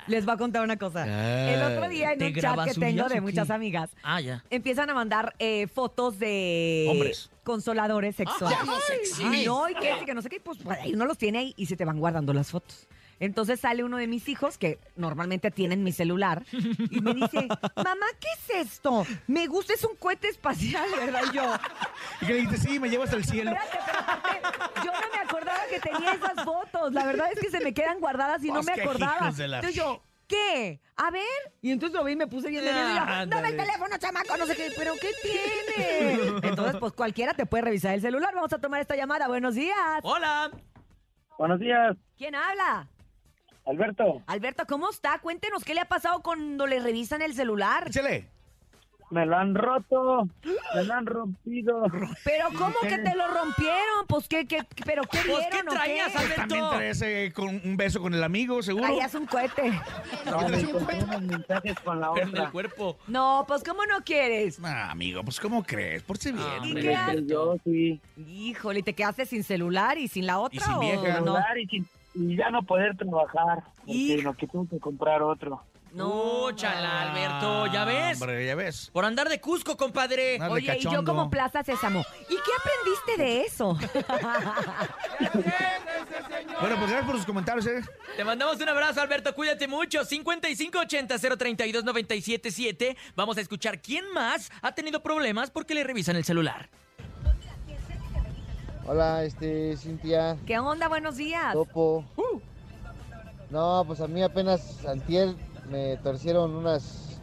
[0.07, 1.05] les voy a contar una cosa.
[1.53, 3.21] El otro día en ¿Te un chat que tengo o de qué?
[3.21, 4.45] muchas amigas, Ah, ya.
[4.51, 7.29] empiezan a mandar eh, fotos de Hombres.
[7.43, 8.57] consoladores sexuales.
[8.63, 9.25] Ah, sexy.
[9.27, 11.55] Ay, no, y que, que no sé qué, pues por ahí uno los tiene ahí
[11.57, 12.87] y se te van guardando las fotos.
[13.19, 18.07] Entonces sale uno de mis hijos, que normalmente tienen mi celular, y me dice, mamá,
[18.21, 19.07] ¿qué es esto?
[19.27, 21.23] Me gusta, es un cohete espacial, ¿verdad?
[21.33, 21.55] Y yo,
[22.21, 23.53] Y que le dijiste, sí, me llevas al cielo.
[23.53, 24.41] Espérate, pero aparte,
[24.85, 26.93] yo no me acordaba que tenía esas fotos.
[26.93, 29.31] La verdad es que se me quedan guardadas y no Pues me acordaba.
[29.31, 30.81] de la- Entonces yo, ¿qué?
[30.97, 31.23] A ver.
[31.63, 33.23] Y entonces lo vi y me puse bien nerviosa.
[33.23, 34.73] y yo, Dame el teléfono, chamaco, no sé qué.
[34.77, 36.39] ¿Pero qué tiene?
[36.43, 38.35] Entonces, pues cualquiera te puede revisar el celular.
[38.35, 39.27] Vamos a tomar esta llamada.
[39.29, 39.77] Buenos días.
[40.03, 40.51] Hola.
[41.39, 42.89] Buenos días, ¿Quién habla?
[43.67, 44.23] Alberto.
[44.27, 45.19] Alberto, ¿cómo está?
[45.19, 47.89] Cuéntenos qué le ha pasado cuando le revisan el celular.
[47.89, 48.29] Échale.
[49.09, 50.29] Me lo han roto,
[50.75, 51.85] me lo han rompido.
[52.25, 54.05] Pero ¿cómo que te lo rompieron?
[54.09, 56.19] Pues qué, qué, pero qué Pues, ¿qué vieron o traías, qué?
[56.19, 56.37] Alberto?
[56.41, 58.85] También traes eh, con un beso con el amigo, seguro.
[58.85, 59.71] Traías un cohete.
[60.25, 62.51] No, me encontré unos mensajes con la Pero en el otra.
[62.51, 62.99] cuerpo.
[63.07, 64.59] No, pues ¿cómo no quieres?
[64.65, 66.03] Ah, amigo, pues ¿cómo crees?
[66.03, 66.45] Por si bien.
[66.65, 66.83] ¿Y hombre.
[66.83, 67.27] qué haces?
[67.29, 68.01] Yo sí.
[68.27, 70.65] Híjole, ¿y te quedaste sin celular y sin la otra?
[70.65, 71.21] sin o vieja.
[71.21, 71.27] no?
[71.37, 73.65] Celular y, sin- y ya no poder trabajar.
[73.87, 75.63] Porque lo que tuve que comprar otro.
[75.93, 78.21] No, chala, Alberto, ¿ya ves?
[78.21, 78.91] Hombre, ya ves.
[78.93, 80.39] Por andar de Cusco, compadre.
[80.39, 81.11] De Oye, y yo cachondo.
[81.11, 82.05] como Plaza Sésamo.
[82.29, 83.79] ¿Y qué aprendiste de eso?
[86.61, 87.83] Bueno, pues gracias por sus comentarios, ¿eh?
[88.17, 89.35] Te mandamos un abrazo, Alberto.
[89.35, 90.03] Cuídate mucho.
[90.05, 92.97] 5580-032-977.
[93.15, 96.71] Vamos a escuchar quién más ha tenido problemas porque le revisan el celular.
[98.89, 100.87] Hola, este, Cintia, ¿Qué onda?
[100.89, 101.53] Buenos días.
[101.53, 102.05] Topo.
[103.51, 105.35] No, pues a mí apenas antier
[105.69, 107.21] me torcieron unas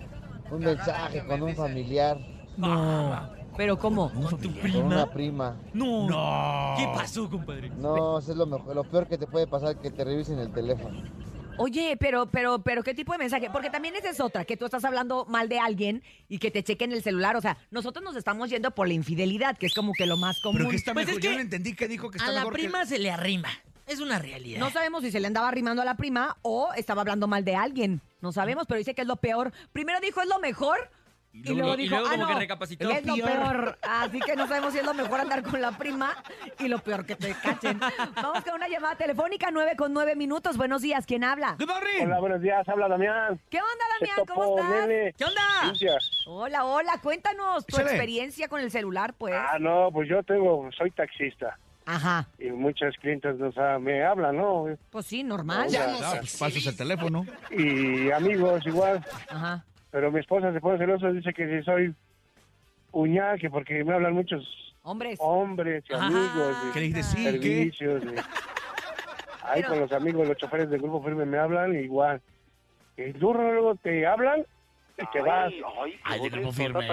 [0.51, 2.17] un mensaje con un familiar,
[2.57, 3.29] No.
[3.55, 4.11] ¿Pero cómo?
[4.11, 5.55] ¿Con tu con una prima?
[5.55, 5.55] prima.
[5.73, 6.09] No.
[6.09, 6.75] No.
[6.75, 7.69] ¿Qué pasó, compadre?
[7.69, 10.51] No, eso es lo mejor, lo peor que te puede pasar que te revisen el
[10.51, 11.01] teléfono.
[11.57, 13.49] Oye, pero, pero, pero, ¿qué tipo de mensaje?
[13.51, 16.63] Porque también esa es otra, que tú estás hablando mal de alguien y que te
[16.63, 17.35] chequen el celular.
[17.35, 20.39] O sea, nosotros nos estamos yendo por la infidelidad, que es como que lo más
[20.41, 20.57] común.
[20.57, 21.19] Pero que está Pues mejor.
[21.19, 22.97] es que Yo no entendí que dijo que está A la mejor que- prima se
[22.97, 23.49] le arrima.
[23.85, 24.59] Es una realidad.
[24.59, 27.55] No sabemos si se le andaba arrimando a la prima o estaba hablando mal de
[27.55, 28.01] alguien.
[28.21, 29.51] No sabemos, pero dice que es lo peor.
[29.73, 30.89] Primero dijo es lo mejor
[31.33, 32.91] y, luego- luego y dijo, luego ah, como no, que recapacitó.
[32.91, 33.79] es lo Peor.
[33.81, 36.15] Así que no sabemos si es lo mejor andar con la prima
[36.59, 37.79] y lo peor que te cachen.
[38.15, 40.57] Vamos con una llamada telefónica, 9 con 9 minutos.
[40.57, 41.55] Buenos días, ¿quién habla?
[41.57, 42.05] Good morning.
[42.05, 43.39] Hola, buenos días, habla Damián.
[43.49, 44.15] ¿Qué onda, Damián?
[44.17, 44.87] Topo, ¿Cómo estás?
[44.87, 45.41] nene, ¿Qué onda?
[45.63, 45.97] Cintia.
[46.27, 49.33] Hola, hola, cuéntanos tu experiencia con el celular, pues.
[49.35, 51.57] Ah, no, pues yo tengo, soy taxista.
[51.85, 54.67] Ajá, Y muchos clientes o sea, me hablan, ¿no?
[54.89, 55.67] pues sí, normal.
[55.67, 57.25] Ya pues pasas el teléfono.
[57.51, 59.03] Y amigos igual.
[59.29, 59.65] Ajá.
[59.93, 61.93] Pero mi esposa se pone celosa, dice que si soy
[62.89, 64.43] puñal, que porque me hablan muchos
[64.81, 65.19] Hombres.
[65.21, 66.07] hombres y Ajá.
[66.07, 66.57] amigos.
[66.73, 67.31] Que le dijiste sí, ¿qué?
[67.31, 68.03] servicios.
[69.43, 72.19] Ahí Pero- con los amigos, los choferes del grupo firme me hablan igual.
[72.97, 74.47] Y duro luego te hablan
[74.97, 75.53] y te vas.
[76.05, 76.87] Ay, de grupo firme.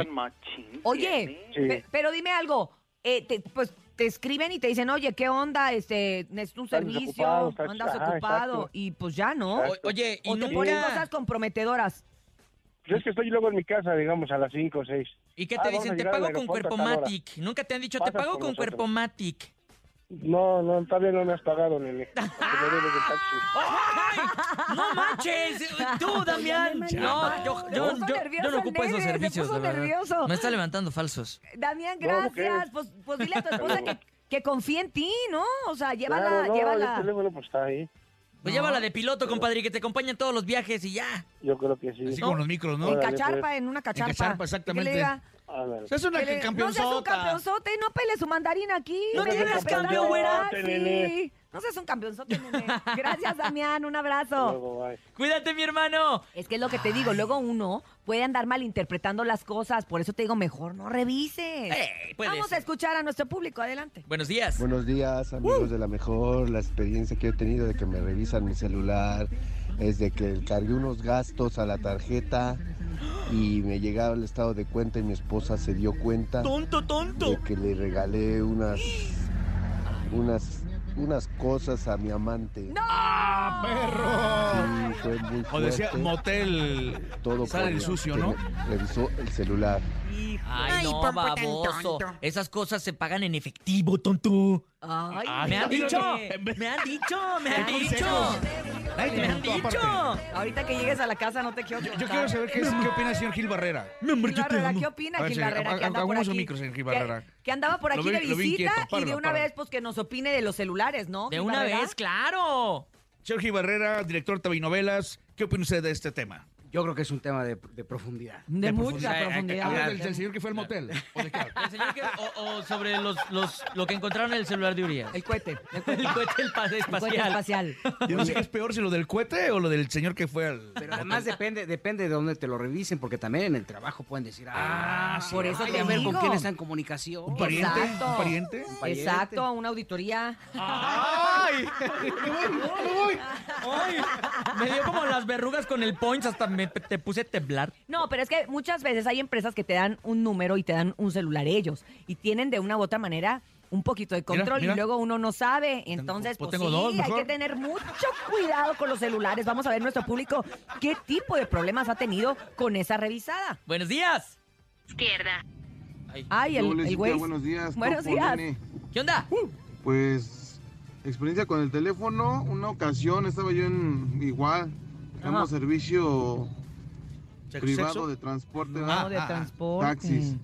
[0.83, 1.61] Oye, Sí.
[1.69, 2.71] pe- pero dime algo.
[3.03, 5.73] eh, te- pues te escriben y te dicen, oye, ¿qué onda?
[5.73, 8.53] Este, necesito un Estás servicio, estás- andas ajá, ocupado.
[8.53, 8.71] exacto.
[8.75, 9.65] Y pues ya, ¿no?
[9.65, 9.89] Exacto.
[9.89, 12.05] Oye, y O te ponen cosas comprometedoras.
[12.91, 15.09] Yo es que estoy luego en mi casa, digamos, a las 5 o 6.
[15.37, 15.97] ¿Y qué Ah, te vamos dicen?
[15.97, 17.01] Te pago con aeropuerto cuerpo a tal hora.
[17.03, 17.37] Matic.
[17.39, 18.57] Nunca te han dicho, te pago con nosotros.
[18.57, 19.55] cuerpo Matic.
[20.09, 22.09] No, no, todavía no me has pagado, nene.
[24.75, 25.69] ¡No manches!
[25.99, 26.81] ¡Tú, Damián!
[26.97, 28.07] No, yo, yo, yo-
[28.43, 29.81] yo no ocupo esos servicios, puso de verdad.
[29.83, 30.29] nervioso.
[30.29, 31.41] Me está levantando falsos.
[31.57, 32.71] Damián, gracias.
[32.73, 33.99] Pues, pues dile a tu esposa que,
[34.29, 35.45] que confíe en ti, ¿no?
[35.69, 36.95] O sea, llévala, Claro, no, llévala.
[36.97, 37.89] el teléfono pues está ahí.
[38.43, 41.25] Pues llévala de piloto, compadre, y que te acompañe en todos los viajes y ya.
[41.43, 42.07] Yo creo que sí.
[42.07, 42.89] Así con los micros, ¿no?
[42.89, 43.59] En Órale, cacharpa, pues.
[43.59, 44.13] en una cacharpa.
[44.15, 45.07] cacharpa, exactamente.
[45.89, 47.11] Que es una que le- No seas un campeonzota.
[47.11, 49.01] campeonzote, no pele su mandarina aquí.
[49.15, 50.47] No tienes ande güera.
[50.49, 51.33] así.
[51.53, 52.65] No seas un campeonzote, nene.
[52.97, 54.37] Gracias, Damián, un abrazo.
[54.53, 54.99] Luego, bye.
[55.17, 56.23] Cuídate, mi hermano.
[56.33, 60.01] Es que es lo que te digo, luego uno puede andar malinterpretando las cosas, por
[60.01, 61.73] eso te digo, mejor no revises.
[61.73, 62.57] Ey, puede Vamos ser.
[62.57, 64.05] a escuchar a nuestro público, adelante.
[64.07, 64.59] Buenos días.
[64.61, 66.51] Buenos días, amigos de la mejor.
[66.51, 69.27] La experiencia que he tenido de que me revisan mi celular
[69.81, 72.57] es de que cargué unos gastos a la tarjeta
[73.33, 77.31] y me llegaba el estado de cuenta y mi esposa se dio cuenta Tonto, tonto.
[77.31, 78.79] de que le regalé unas
[80.13, 80.60] unas
[80.97, 82.73] unas cosas a mi amante.
[82.79, 84.93] ¡Ah, perro!
[84.93, 86.03] Sí, fue muy O decía fuerte.
[86.09, 87.09] motel.
[87.23, 88.35] Todo sale por el sucio, ¿no?
[88.69, 89.81] Revisó el celular.
[90.47, 91.99] Ay, no, baboso.
[92.21, 94.65] Esas cosas se pagan en efectivo, tonto.
[94.81, 96.17] Ay, Me han Ay, dicho, no,
[96.57, 98.41] me han dicho, me han dicho.
[98.97, 100.19] Me han dicho.
[100.35, 102.09] Ahorita que llegues a la casa no te quiero Yo contar.
[102.09, 103.89] quiero saber qué, es- qué opina el señor Gil Barrera.
[104.01, 105.79] Gil Barrera, ¿qué opina A ver, Gil señor, Barrera?
[105.79, 106.31] Que a- anda por aquí.
[106.31, 107.25] micro, señor Gil Barrera.
[107.43, 108.81] Que andaba por Lo aquí vi- de lo vi visita inquieto.
[108.81, 109.45] y de Páralo, una páralo.
[109.45, 111.29] vez pues que nos opine de los celulares, ¿no?
[111.31, 111.81] De Gil una Barrera?
[111.81, 112.87] vez, claro.
[113.23, 116.47] Señor Gil Barrera, director de Novelas, ¿qué opina usted de este tema?
[116.73, 118.45] Yo creo que es un tema de, de profundidad.
[118.47, 119.67] De mucha profundidad.
[119.67, 120.91] Habla del, del señor que fue al motel.
[121.15, 121.65] ¿O de qué habla?
[121.65, 124.85] El señor que- o, o sobre los, los, lo que encontraron en el celular de
[124.85, 125.11] Urias.
[125.15, 125.59] El cohete.
[125.73, 126.03] El cohete,
[126.43, 127.27] el cohete el espacial.
[127.29, 127.77] espacial.
[128.09, 130.29] Yo no sé qué es peor, si lo del cohete o lo del señor que
[130.29, 130.73] fue al.
[130.75, 134.25] Pero además depende, depende de dónde te lo revisen, porque también en el trabajo pueden
[134.25, 137.25] decir, ah, sí, por eso ay, te a ver con quién está en comunicación.
[137.25, 137.67] ¿Un pariente?
[137.81, 138.07] Exacto.
[138.11, 138.65] ¿Un pariente?
[138.81, 139.03] pariente.
[139.03, 140.37] Exacto, una auditoría.
[140.55, 141.67] ¡Ay!
[143.63, 143.97] ¡Ay!
[144.59, 147.73] Me dio como las verrugas con el points, hasta me te puse a temblar.
[147.89, 150.73] No, pero es que muchas veces hay empresas que te dan un número y te
[150.73, 151.85] dan un celular ellos.
[152.07, 154.73] Y tienen de una u otra manera un poquito de control mira.
[154.73, 155.85] y luego uno no sabe.
[155.87, 157.85] Entonces, pues pues, tengo sí, dos, hay que tener mucho
[158.31, 159.47] cuidado con los celulares.
[159.47, 160.45] Vamos a ver nuestro público
[160.81, 163.59] qué tipo de problemas ha tenido con esa revisada.
[163.67, 164.39] Buenos días.
[164.89, 165.45] Izquierda.
[166.29, 167.15] Ay, el, el güey.
[167.15, 167.77] Buenos días.
[167.77, 168.37] Buenos Topo, días.
[168.37, 168.59] nene.
[168.93, 169.27] ¿Qué onda?
[169.85, 170.61] Pues,
[171.05, 172.43] experiencia con el teléfono.
[172.43, 174.71] Una ocasión estaba yo en igual,
[175.29, 175.47] Ajá.
[175.47, 176.49] servicio
[177.49, 177.61] ¿Sexo?
[177.67, 178.73] privado de transporte.
[178.81, 179.09] No, ¿verdad?
[179.11, 179.87] de transporte.
[179.87, 180.35] Taxis.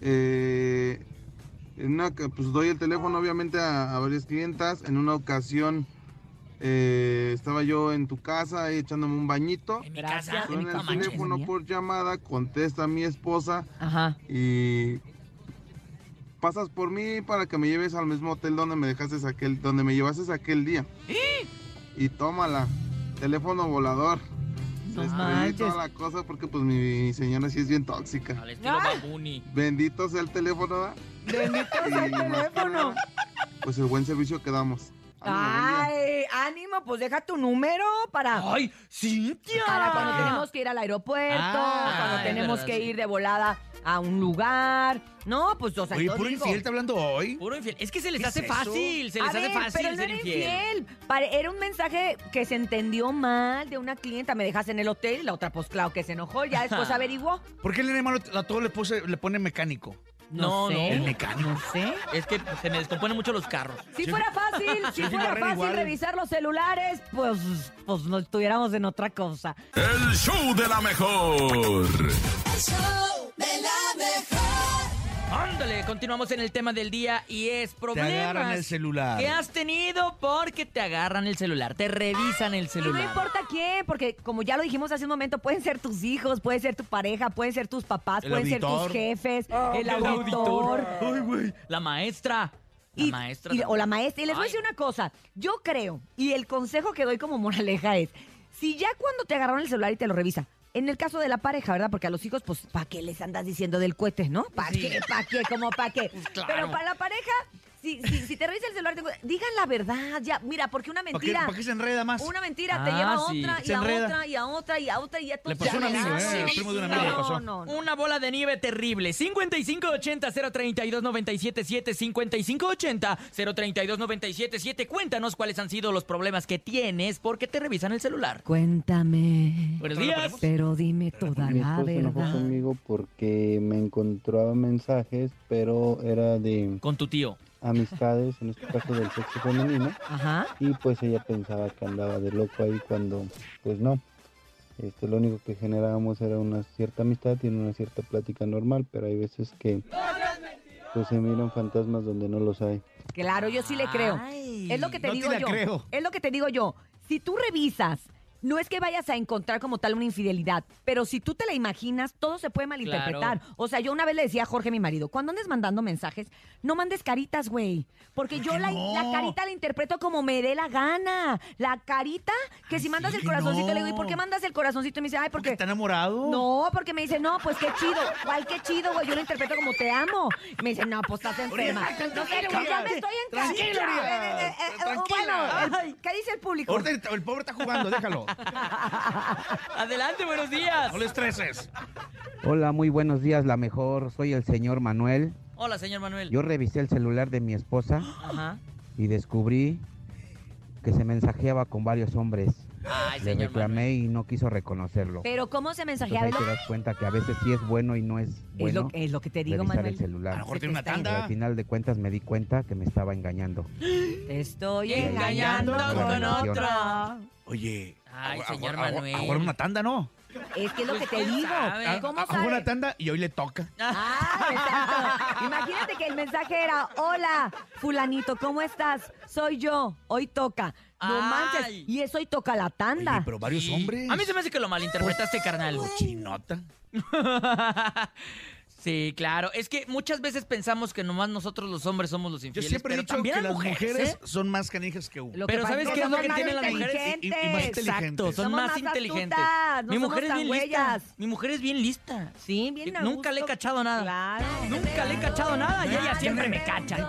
[0.00, 1.00] Eh,
[1.76, 4.82] en una, ca- pues doy el teléfono obviamente a, a varias clientas.
[4.86, 5.86] En una ocasión
[6.60, 9.82] eh, estaba yo en tu casa ahí echándome un bañito.
[9.84, 10.44] En mi casa.
[10.48, 10.86] No el manches.
[10.86, 14.16] teléfono por llamada, contesta mi esposa Ajá.
[14.28, 14.98] y
[16.40, 19.84] pasas por mí para que me lleves al mismo hotel donde me dejaste aquel, donde
[19.84, 20.84] me llevaste aquel día.
[21.96, 22.66] Y tómala,
[23.26, 24.18] teléfono volador.
[24.96, 28.36] No pedí toda la cosa porque pues mi señora sí es bien tóxica.
[28.42, 28.94] Al estilo Ah.
[29.00, 29.42] Babuni.
[29.54, 30.94] Bendito sea el teléfono, ¿verdad?
[31.26, 32.92] Bendito sea el teléfono.
[32.92, 32.94] nada,
[33.62, 34.90] Pues el buen servicio que damos.
[35.20, 38.42] Ay, ánimo, pues deja tu número para.
[38.52, 39.62] ¡Ay, Cintia!
[39.68, 42.82] Para cuando tenemos que ir al aeropuerto, Ah, cuando tenemos verdad, que sí.
[42.82, 45.00] ir de volada a un lugar.
[45.24, 47.36] No, pues, o sea, Oye, yo puro digo, infiel está hablando hoy.
[47.36, 47.76] Puro infiel.
[47.78, 48.54] Es que se les ¿Qué hace es eso?
[48.54, 50.36] fácil, se les a hace ver, fácil pero no ser era infiel.
[50.42, 50.86] infiel.
[51.06, 54.34] Pare- Era un mensaje que se entendió mal de una clienta.
[54.34, 56.44] Me dejas en el hotel y la otra, pues claro, que se enojó.
[56.44, 57.40] Ya después averiguó.
[57.62, 59.96] ¿Por qué el nene malo a todo le, puse, le pone mecánico?
[60.30, 60.76] No, no.
[60.78, 61.50] El mecánico.
[61.50, 61.92] No sé.
[62.14, 63.76] Es que se me descomponen mucho los carros.
[63.94, 65.76] Si fuera fácil, si Sí, fuera fácil igual.
[65.76, 67.38] revisar los celulares, pues,
[67.84, 69.54] pues no estuviéramos en otra cosa.
[69.74, 71.36] El show de la mejor.
[71.36, 74.38] El show de la mejor.
[75.32, 79.18] Ándale, continuamos en el tema del día y es problemas agarran el celular.
[79.18, 83.04] que has tenido porque te agarran el celular, te revisan el Y no celular.
[83.04, 86.60] importa quién, porque como ya lo dijimos hace un momento, pueden ser tus hijos, puede
[86.60, 90.86] ser tu pareja, pueden ser tus papás, El pueden ser tus jefes, Ah, el auditor.
[91.00, 91.54] Ay, güey.
[91.68, 92.52] La maestra.
[92.94, 93.54] La Y- maestra.
[93.54, 94.22] y- o la maestra.
[94.22, 95.12] Y les voy a decir una cosa.
[95.34, 98.10] Yo creo, y el consejo que doy como moraleja es,
[98.60, 100.44] si ya cuando te agarraron el celular y te lo revisa,
[100.74, 101.90] en el caso de la pareja, ¿verdad?
[101.90, 104.44] Porque a los hijos, pues, ¿para qué les andas diciendo del cohete, no?
[104.54, 104.80] ¿Para Sí.
[104.88, 105.00] qué?
[105.08, 105.42] ¿Para qué?
[105.48, 106.08] ¿Cómo para qué?
[106.32, 106.52] claro.
[106.54, 107.30] Pero para la pareja,
[107.82, 110.20] si, si, si te revisa el celular, te- digan la verdad.
[110.22, 111.46] Ya, mira, porque una ¿Para qué, mentira...
[111.46, 112.22] para qué se enreda más?
[112.22, 113.40] Una mentira te Ah, lleva a sí.
[113.42, 114.04] otra y Se a enreda.
[114.06, 116.40] otra y a otra y a otra y a Le pasó a un amigo, ¿eh?
[116.42, 117.40] El primo de un amigo le pasó.
[117.40, 117.72] No, no, no.
[117.78, 119.10] Una bola de nieve terrible.
[119.10, 121.92] 5580-032-977.
[123.34, 124.86] 5580-032-977.
[124.86, 128.42] Cuéntanos cuáles han sido los problemas que tienes porque te revisan el celular.
[128.44, 129.76] Cuéntame.
[129.80, 130.32] Buenos días.
[130.40, 132.32] Pero dime toda Mi la esposo se enojó verdad.
[132.34, 137.36] conmigo porque me encontraba mensajes, pero era de Con tu tío.
[137.62, 140.46] Amistades, en este caso del sexo femenino, Ajá.
[140.60, 143.24] y pues ella pensaba que andaba de loco ahí cuando,
[143.62, 143.98] pues no.
[144.82, 149.06] Este, lo único que generábamos era una cierta amistad y una cierta plática normal, pero
[149.06, 149.82] hay veces que
[150.94, 152.82] pues se miran fantasmas donde no los hay.
[153.14, 154.18] Claro, yo sí le creo.
[154.20, 154.70] Ay.
[154.70, 155.46] Es lo que te no te digo la yo.
[155.46, 155.84] creo.
[155.90, 156.74] Es lo que te digo yo.
[157.08, 158.00] Si tú revisas,
[158.42, 161.54] no es que vayas a encontrar como tal una infidelidad, pero si tú te la
[161.54, 163.40] imaginas, todo se puede malinterpretar.
[163.56, 166.28] O sea, yo una vez le decía a Jorge, mi marido, cuando andes mandando mensajes,
[166.62, 167.86] no mandes caritas, güey.
[168.14, 168.94] Porque yo la, no?
[168.94, 171.40] la carita la interpreto como me dé la gana.
[171.58, 172.32] La carita,
[172.68, 175.00] que si mandas sí, el corazoncito, le digo, ¿y por qué mandas el corazoncito?
[175.00, 175.50] Y me dice, ay, ¿Porque porque...
[175.52, 176.28] está enamorado?
[176.30, 178.00] No, porque me dice, no, pues qué chido.
[178.24, 179.06] ¿Cuál qué chido, güey?
[179.06, 180.28] Yo lo interpreto como te amo.
[180.62, 181.88] Me dice, no, pues estás enferma.
[182.14, 185.66] No sé, ya me estoy en tranquila, Eh, eh, eh, tranquila.
[185.68, 186.76] Bueno, el- ¿qué dice el público?
[186.78, 188.26] El pobre está jugando, déjalo.
[189.76, 190.92] Adelante, buenos días.
[190.92, 191.68] No le estreses.
[192.44, 194.10] Hola, muy buenos días, la mejor.
[194.10, 195.32] Soy el señor Manuel.
[195.56, 196.30] Hola, señor Manuel.
[196.30, 198.58] Yo revisé el celular de mi esposa Ajá.
[198.96, 199.78] y descubrí
[200.82, 202.66] que se mensajeaba con varios hombres.
[202.84, 205.22] Ay, Le señor reclamé y no quiso reconocerlo.
[205.22, 208.02] Pero ¿cómo se Entonces ahí te das cuenta que a veces sí es bueno y
[208.02, 209.86] no es Es bueno lo, es lo que te digo, Manuel.
[209.86, 210.32] el celular.
[210.34, 211.22] A lo mejor tiene una Pero tanda.
[211.22, 213.66] al final de cuentas me di cuenta que me estaba engañando.
[213.78, 217.18] Te estoy Engañando engañando con otra.
[217.44, 219.14] Oye, Ay, a- señor a- a- Manuel.
[219.14, 220.10] Ahora una tanda, ¿no?
[220.56, 221.48] Es que es lo Pues, que te ¿quién digo.
[221.48, 222.00] sabe?
[222.00, 222.46] ¿Cómo A- a- sabes?
[222.46, 223.68] una tanda y hoy le toca.
[223.78, 225.38] Ah.
[225.44, 229.12] Imagínate que el mensaje era, hola, fulanito, ¿cómo estás?
[229.28, 230.74] Soy yo, hoy toca.
[231.02, 231.22] No Ay.
[231.22, 233.22] manches, y eso hoy toca la tanda.
[233.24, 233.72] Pero varios Sí.
[233.74, 234.08] hombres.
[234.10, 235.78] A mí se me hace que lo malinterpretaste, Pues, carnal.
[235.98, 236.60] Chinota.
[238.82, 239.52] Sí, claro.
[239.54, 242.68] Es que muchas veces pensamos que nomás nosotros los hombres somos los Yo infieles.
[242.68, 244.18] siempre he pero dicho también que las mujeres ¿eh?
[244.24, 245.32] son más canijas que uno.
[245.36, 246.72] Lo que Pero pasa ¿sabes es qué que es lo somos que más tienen las
[246.72, 247.16] mujeres?
[247.20, 247.86] Y- y más inteligentes.
[247.86, 249.38] Exacto, son Somos más más inteligentes.
[249.38, 250.66] astutas, no Mi somos mujer es tan bien lista.
[250.66, 251.02] güeyas.
[251.16, 252.32] Mi mujer es bien lista.
[252.44, 253.52] Sí, bien a Nunca le he gusto.
[253.52, 254.02] cachado nada.
[254.02, 254.46] Claro.
[254.68, 256.96] Nunca le he cachado nada y ella siempre me cacha.
[256.96, 257.08] A ver,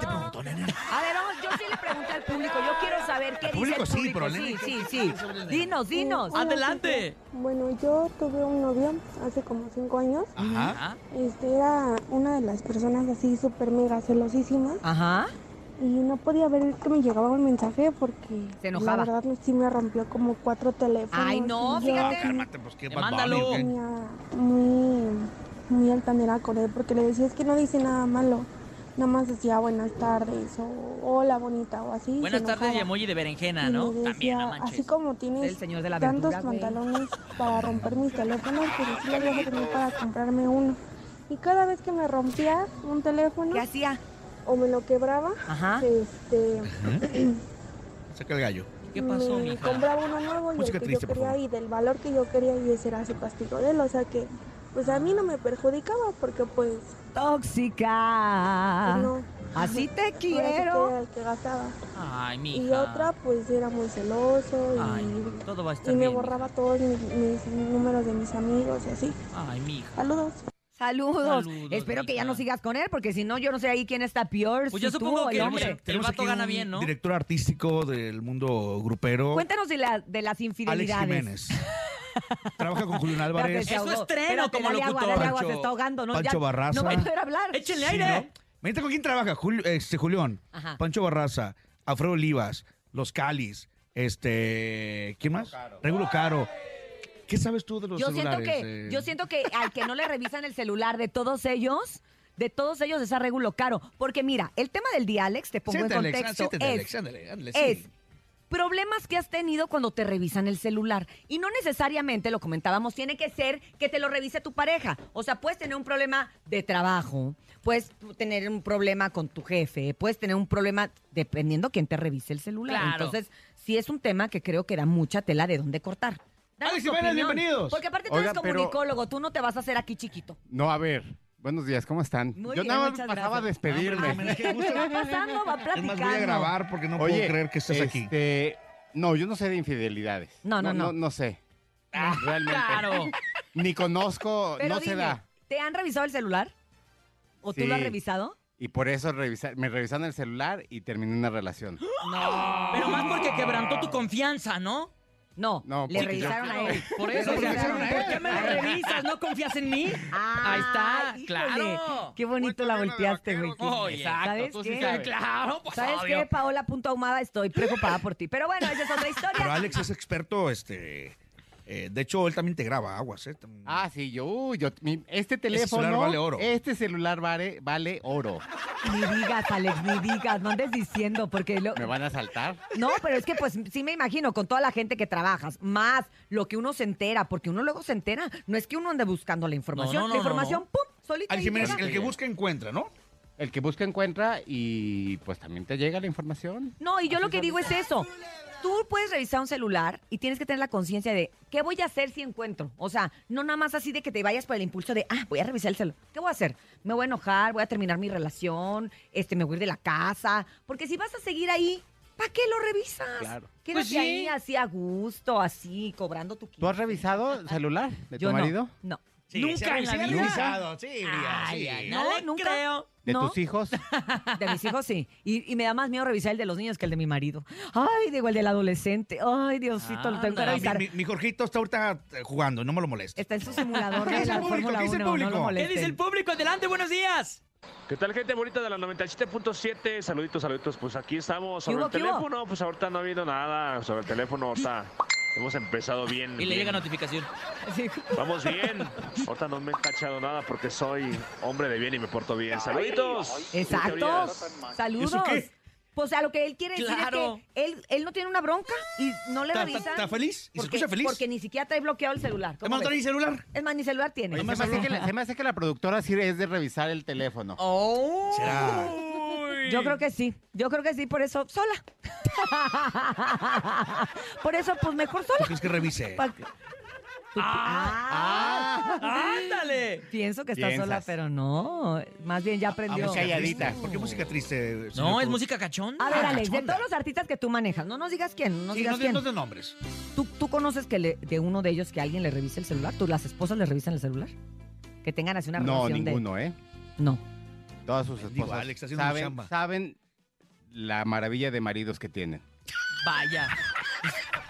[1.16, 1.78] vamos, yo sí le
[2.14, 2.54] al público.
[2.56, 4.20] Yo quiero saber qué dice público el sí, público.
[4.20, 5.14] pero sí, sí, ¿qué- sí.
[5.50, 6.36] Dinos, dinos.
[6.36, 7.16] Adelante.
[7.34, 8.94] Bueno, yo tuve un novio
[9.26, 10.26] hace como cinco años.
[10.36, 10.96] Ajá.
[11.16, 14.78] Este era una de las personas así súper mega celosísimas.
[14.84, 15.28] Ajá.
[15.82, 19.06] Y no podía ver que me llegaba un mensaje porque Se enojaba.
[19.06, 21.26] la verdad sí me rompió como cuatro teléfonos.
[21.28, 22.16] Ay, no, y yo fíjate.
[22.16, 23.36] así Cálmate, pues qué Te Bad mándalo.
[23.38, 23.58] Bunny, ¿o qué?
[23.58, 23.90] tenía
[24.38, 25.04] muy,
[25.70, 28.46] muy altanera con él porque le decía es que no dice nada malo.
[28.96, 32.20] Nada más decía buenas tardes o hola bonita o así.
[32.20, 33.92] Buenas se tardes y emoji de berenjena, Y ¿no?
[33.92, 34.74] me También, no decía, manches.
[34.80, 36.60] así como tienes El señor de la tantos verdura, güey.
[36.60, 40.76] pantalones para romper mis teléfonos, pues sí los vas a tener para comprarme uno.
[41.30, 43.98] Y cada vez que me rompía un teléfono ¿Qué hacía?
[44.46, 45.82] o me lo quebraba, Ajá.
[45.84, 46.62] este,
[48.16, 48.66] Saca el gallo.
[48.94, 49.72] ¿Qué pasó, me mija?
[49.72, 52.14] compraba uno nuevo y Música el que triste, yo por quería y del valor que
[52.14, 53.80] yo quería y ese era su castigo de él.
[53.80, 54.28] O sea que,
[54.76, 56.74] pues a mí no me perjudicaba porque pues,
[57.14, 58.92] Tóxica.
[58.94, 59.34] pues, no.
[59.56, 60.90] Así te que quiero.
[60.90, 61.66] era que gastaba.
[61.96, 62.64] Ay, mija.
[62.64, 64.80] Y otra pues era muy celoso y...
[64.80, 68.82] Ay, todo va a estar Y me borraba todos mis, mis números de mis amigos
[68.88, 69.14] y así.
[69.36, 69.96] Ay, mija.
[69.96, 70.34] Saludos.
[70.88, 71.46] Saludos.
[71.46, 73.86] Saludos, Espero que ya no sigas con él, porque si no, yo no sé ahí
[73.86, 74.70] quién está peor.
[74.70, 75.78] Pues si yo tú supongo o que el hombre.
[75.86, 76.80] El vato gana bien, ¿no?
[76.80, 79.34] Director artístico del mundo grupero.
[79.34, 81.08] Cuéntanos de, la, de las Alex infidelidades.
[81.08, 81.48] Jiménez.
[82.58, 83.72] Trabaja con Julián Álvarez.
[83.72, 85.24] Eso es treno como dale agua, locutor.
[85.26, 86.06] agua, Pancho- se está ahogando.
[86.06, 86.80] No, Pancho ya, Barraza.
[86.82, 87.56] No va a poder hablar.
[87.56, 88.06] Échenle Sí, aire.
[88.08, 88.28] ¿no?
[88.62, 89.36] Imagínate con quién trabaja.
[89.36, 90.78] Julio, este, Julián, Ajá.
[90.78, 91.56] Pancho Barraza,
[91.86, 95.18] Alfredo Olivas, Los Calis, este...
[95.20, 95.52] ¿Quién más?
[95.82, 96.48] Regulo Caro.
[97.28, 98.62] ¿Qué sabes tú de los Yo siento, celulares?
[98.62, 98.90] que, eh?
[98.92, 102.02] yo siento que al que no le revisan el celular de todos ellos,
[102.38, 103.82] de todos ellos es a Regulo Caro.
[103.98, 107.32] Porque mira, el tema del día, Alex, te pongo en contexto, siéntate, es, Alex, ándale,
[107.32, 107.60] ándale, sí.
[107.60, 107.90] es
[108.54, 111.08] problemas que has tenido cuando te revisan el celular.
[111.28, 114.96] Y no necesariamente, lo comentábamos, tiene que ser que te lo revise tu pareja.
[115.14, 119.96] O sea, puedes tener un problema de trabajo, puedes tener un problema con tu jefe,
[119.96, 122.80] puedes tener un problema dependiendo quién te revise el celular.
[122.80, 123.06] Claro.
[123.06, 126.22] Entonces, sí es un tema que creo que da mucha tela de dónde cortar.
[126.58, 127.72] Danos Alex Jiménez, bienvenidos.
[127.72, 130.38] Porque aparte tú Oigan, eres pero- comunicólogo, tú no te vas a hacer aquí chiquito.
[130.50, 131.04] No, a ver.
[131.40, 132.28] Buenos días, ¿cómo están?
[132.38, 134.36] Muy Yo bien, nada más muchas pasaba a despedirme.
[134.36, 134.74] Qué gusto.
[134.74, 135.94] Va pasando, va Es platicando.
[135.94, 138.00] más, voy a grabar porque no Oye, puedo creer que estés aquí.
[138.04, 138.58] este,
[138.94, 140.30] No, yo no sé de infidelidades.
[140.44, 140.94] No, no, no.
[140.94, 141.40] No, sé.
[141.92, 142.52] Realmente.
[142.54, 143.06] Claro.
[143.56, 145.26] Ni conozco, Pero no se dime, da.
[145.48, 146.54] ¿te han revisado el celular?
[147.42, 147.84] ¿O tú lo has Sí.
[147.84, 148.38] revisado?
[148.58, 151.78] Y por eso revisa- me revisaron el celular y terminé una relación.
[152.12, 152.70] No.
[152.74, 154.92] Pero más porque quebrantó tu confianza, ¿no?
[155.36, 156.84] No, No, le revisaron yo- a él.
[156.98, 157.96] Por eso, Le o sea, revisaron a él.
[158.04, 159.04] ¿por qué me lo revisas?
[159.04, 159.92] ¿No confías en mí?
[160.12, 162.14] Ah, Ahí está, híjole, claro.
[162.16, 163.54] Qué bonito la volteaste, güey.
[163.58, 164.82] Oh, exacto, ¿Sabes tú sí qué?
[164.82, 165.02] sabes.
[165.02, 166.20] Claro, pues, ¿Sabes obvio.
[166.20, 167.22] qué, Paola Punto Ahumada?
[167.22, 168.28] Estoy preocupada por ti.
[168.28, 169.32] Pero bueno, esa es otra historia.
[169.38, 171.18] Pero Alex es experto, este...
[171.66, 173.36] eh, de hecho, él también te graba aguas, ¿eh?
[173.66, 176.38] Ah, sí, yo, yo mi- este celular teléfono, vale oro.
[176.40, 178.40] este celular vale, vale oro.
[178.92, 180.42] Ni digas, Alex, ni digas.
[180.42, 181.62] No andes diciendo, porque...
[181.62, 181.74] Lo...
[181.76, 182.58] ¿Me van a saltar?
[182.78, 186.06] No, pero es que pues sí me imagino con toda la gente que trabajas, más
[186.30, 188.30] lo que uno se entera, porque uno luego se entera.
[188.46, 189.96] No es que uno ande buscando la información.
[189.96, 190.66] No, no, no, la información, no.
[190.66, 190.82] ¡pum!
[191.06, 192.90] Solita Al Jiménez, el que busca encuentra, ¿no?
[193.38, 196.76] El que busca encuentra y pues también te llega la información.
[196.80, 198.06] No, y yo lo que digo es eso.
[198.64, 201.86] Tú puedes revisar un celular y tienes que tener la conciencia de qué voy a
[201.86, 202.72] hacer si encuentro.
[202.78, 205.26] O sea, no nada más así de que te vayas por el impulso de, ah,
[205.30, 205.98] voy a revisar el celular.
[206.14, 206.56] ¿Qué voy a hacer?
[206.84, 209.66] Me voy a enojar, voy a terminar mi relación, este, me voy a ir de
[209.68, 210.48] la casa.
[210.66, 211.84] Porque si vas a seguir ahí,
[212.18, 213.08] ¿para qué lo revisas?
[213.20, 213.50] Claro.
[213.64, 213.98] Quédate Pues sí.
[213.98, 218.32] ahí así a gusto, así, cobrando tu ¿Tú has revisado el celular de tu no,
[218.32, 218.70] marido?
[218.82, 219.00] No.
[219.28, 220.08] Sí, Nunca en la sí, vida.
[220.08, 221.68] revisado, sí, Ay, sí.
[221.68, 222.44] ay, No, no, le nunca.
[222.44, 222.88] creo.
[223.04, 223.28] ¿De ¿No?
[223.28, 223.70] tus hijos?
[224.40, 225.08] De mis hijos sí.
[225.24, 227.06] Y, y me da más miedo revisar el de los niños que el de mi
[227.08, 227.44] marido.
[227.74, 229.20] Ay, digo, el del adolescente.
[229.26, 230.78] Ay, Diosito, lo tengo que revisar.
[230.80, 233.22] mi, mi- mi Jorgito está ahorita eh, jugando, no me lo moleste.
[233.22, 234.56] Está en su simulador ¿Qué de dice la el público?
[234.70, 235.06] Fórmula ¿Qué dice el 1.
[235.06, 235.50] No público?
[235.56, 236.32] ¿Qué dice el público?
[236.32, 237.44] Adelante, buenos días.
[237.88, 240.02] ¿Qué tal, gente bonita de la 97.7?
[240.02, 240.78] Saluditos, saluditos.
[240.78, 242.46] Pues aquí estamos sobre ¿Qué hubo, el teléfono.
[242.46, 244.48] Pues ahorita no ha habido nada sobre el teléfono.
[244.48, 244.86] Ahorita
[245.36, 246.34] Hemos empezado bien.
[246.34, 246.60] Y le bien.
[246.60, 247.26] llega notificación.
[248.16, 248.88] Vamos bien.
[249.28, 252.60] Ahorita no me he cachado nada porque soy hombre de bien y me porto bien.
[252.60, 253.54] Saluditos.
[253.54, 254.28] Exacto.
[254.76, 255.14] Saludos.
[255.96, 257.36] Pues a lo que él quiere Claro.
[257.36, 259.94] decir es que él, él no tiene una bronca y no le ¿Está- revisan.
[259.94, 260.50] está feliz?
[260.52, 261.06] ¿Y se escucha feliz?
[261.06, 262.58] Porque ni siquiera trae bloqueado el celular.
[262.58, 263.46] ¿Cómo Es más, no trae ni celular.
[263.54, 264.34] Es más, ni celular tiene.
[264.36, 266.48] Oye, se, me hace que la, se me hace que la productora sí es de
[266.48, 267.56] revisar el teléfono.
[267.60, 268.32] Oh.
[268.36, 268.88] ¿Será?
[269.72, 270.34] Yo creo que sí.
[270.54, 271.74] Yo creo que sí, por eso sola.
[274.44, 275.40] por eso, pues mejor sola.
[275.40, 276.08] ¿Tú crees que revise?
[276.10, 276.44] Pa- Tú-
[277.36, 279.00] Ah,
[279.42, 280.04] ¡Ándale!
[280.12, 280.86] Pienso que está Piensas.
[280.86, 282.00] sola, pero no.
[282.24, 283.08] Más bien ya aprendió.
[283.08, 283.74] música triste.
[283.82, 284.90] ¿Por qué música triste?
[284.96, 285.32] No, es Cruz?
[285.32, 286.06] música cachonda.
[286.06, 288.66] A ver, Alex, de todos los artistas que tú manejas, no nos digas quién, no
[288.68, 289.14] nos Sí, digas no, de- quién.
[289.16, 289.76] no de nombres.
[290.16, 292.94] ¿Tú, tú conoces que le- de uno de ellos que alguien le revise el celular?
[293.00, 294.30] ¿Tú, las esposas le revisan el celular?
[295.04, 296.12] Que tengan así una No, relación de...
[296.12, 296.54] ninguno, ¿eh?
[297.00, 297.18] No.
[297.86, 299.48] Todas sus Digo, esposas Alex, haciendo mi saben, chamba.
[299.48, 299.98] saben
[300.72, 302.42] la maravilla de maridos que tienen.
[303.06, 303.48] Vaya.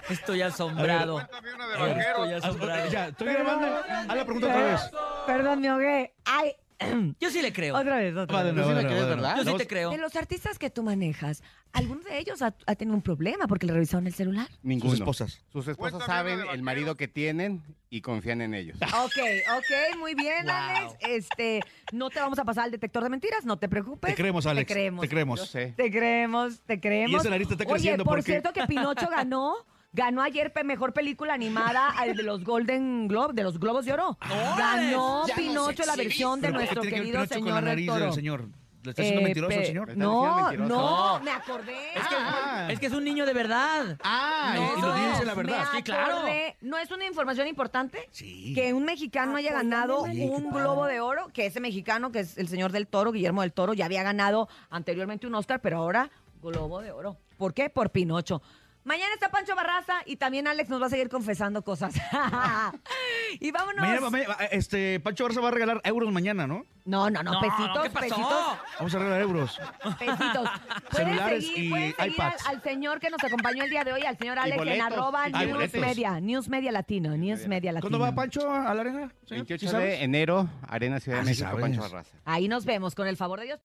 [0.09, 1.19] Estoy asombrado.
[1.19, 2.89] Estoy asombrado.
[2.89, 3.81] Ya, estoy grabando.
[3.88, 4.81] Haz la pregunta otra vez.
[5.25, 6.13] Perdón, me ahogué.
[6.25, 6.53] Ay.
[7.19, 7.76] Yo sí le creo.
[7.78, 8.53] Otra vez, otra vez.
[8.53, 9.07] sí le crees.
[9.07, 9.38] ¿verdad?
[9.38, 9.91] Yo sí te creo.
[9.91, 13.65] De los artistas que tú manejas, ¿alguno de ellos ha, ha tenido un problema porque
[13.65, 14.47] le revisaron el celular?
[14.63, 14.91] Ninguno.
[14.91, 15.41] Sus esposas.
[15.51, 18.78] Sus esposas saben el marido que tienen y confían en ellos.
[19.03, 19.19] Ok,
[19.57, 20.53] ok, muy bien, Wow.
[20.53, 20.93] Alex.
[21.01, 21.61] Este,
[21.91, 24.09] no te vamos a pasar al detector de mentiras, no te preocupes.
[24.11, 24.67] Te creemos, Alex.
[24.67, 25.01] Te creemos.
[25.01, 25.39] Te creemos.
[25.39, 25.74] Yo sé.
[25.78, 27.11] Te creemos, te creemos.
[27.11, 29.53] Y esa nariz te está Oye, creciendo por porque- cierto que Pinocho ganó.
[29.93, 33.93] Ganó ayer pe- mejor película animada al de los Golden Globe, de los Globos de
[33.93, 34.17] Oro.
[34.57, 37.29] Ganó Ya nos Pinocho la versión de Pero, ¿qué nuestro tiene que ver querido Pinocho
[37.35, 38.05] con señor la del nariz Toro.
[38.05, 38.45] del señor?
[38.83, 39.87] ¿Le está haciendo Eh, mentiroso al pe- señor?
[39.87, 40.75] ¿Le está diciendo No, mentiroso?
[40.75, 41.23] no, No.
[41.23, 41.87] me acordé.
[41.95, 42.67] Es que, Ah.
[42.71, 43.97] es que es un niño de verdad.
[44.03, 45.65] Ah, No, y lo dice la verdad.
[45.71, 46.17] me Sí, claro.
[46.17, 46.57] acordé.
[46.61, 47.99] ¿No es una información importante?
[48.11, 48.53] Sí.
[48.55, 52.47] Que un mexicano haya ganado un globo de oro, que ese mexicano, que es el
[52.49, 56.09] señor del Toro, Guillermo del Toro, ya había ganado anteriormente un Oscar, pero ahora
[56.41, 57.15] globo de oro.
[57.37, 57.69] ¿Por qué?
[57.69, 58.41] Por Pinocho.
[58.86, 61.95] Mañana está Pancho Barraza y también Alex nos va a seguir confesando cosas.
[63.39, 63.81] y vámonos.
[63.81, 66.65] Mañana, mañana, este, Pancho Barça va a regalar euros mañana, ¿no?
[66.86, 68.07] No, no, no, No, pesitos, ¿qué pasó?
[68.09, 69.61] pesitos, Vamos a regalar euros.
[69.97, 70.49] pesitos.
[70.91, 72.47] Pueden Celulares seguir, y pueden seguir al, iPads.
[72.47, 74.86] al señor que nos acompañó el día de hoy, al señor Alex en boletos.
[74.91, 75.81] arroba Y News boletos.
[75.81, 77.89] Media, News Media Latino, News Media Latino.
[77.89, 78.99] ¿Cuándo va Pancho a la arena?
[79.25, 79.45] señor?
[79.47, 79.88] 28 ¿Sí sabes?
[79.99, 81.61] de enero, Arena Ciudad Ah, de sí México, sabes.
[81.77, 82.17] Pancho Barraza.
[82.25, 83.61] Ahí nos vemos, con el favor de Dios.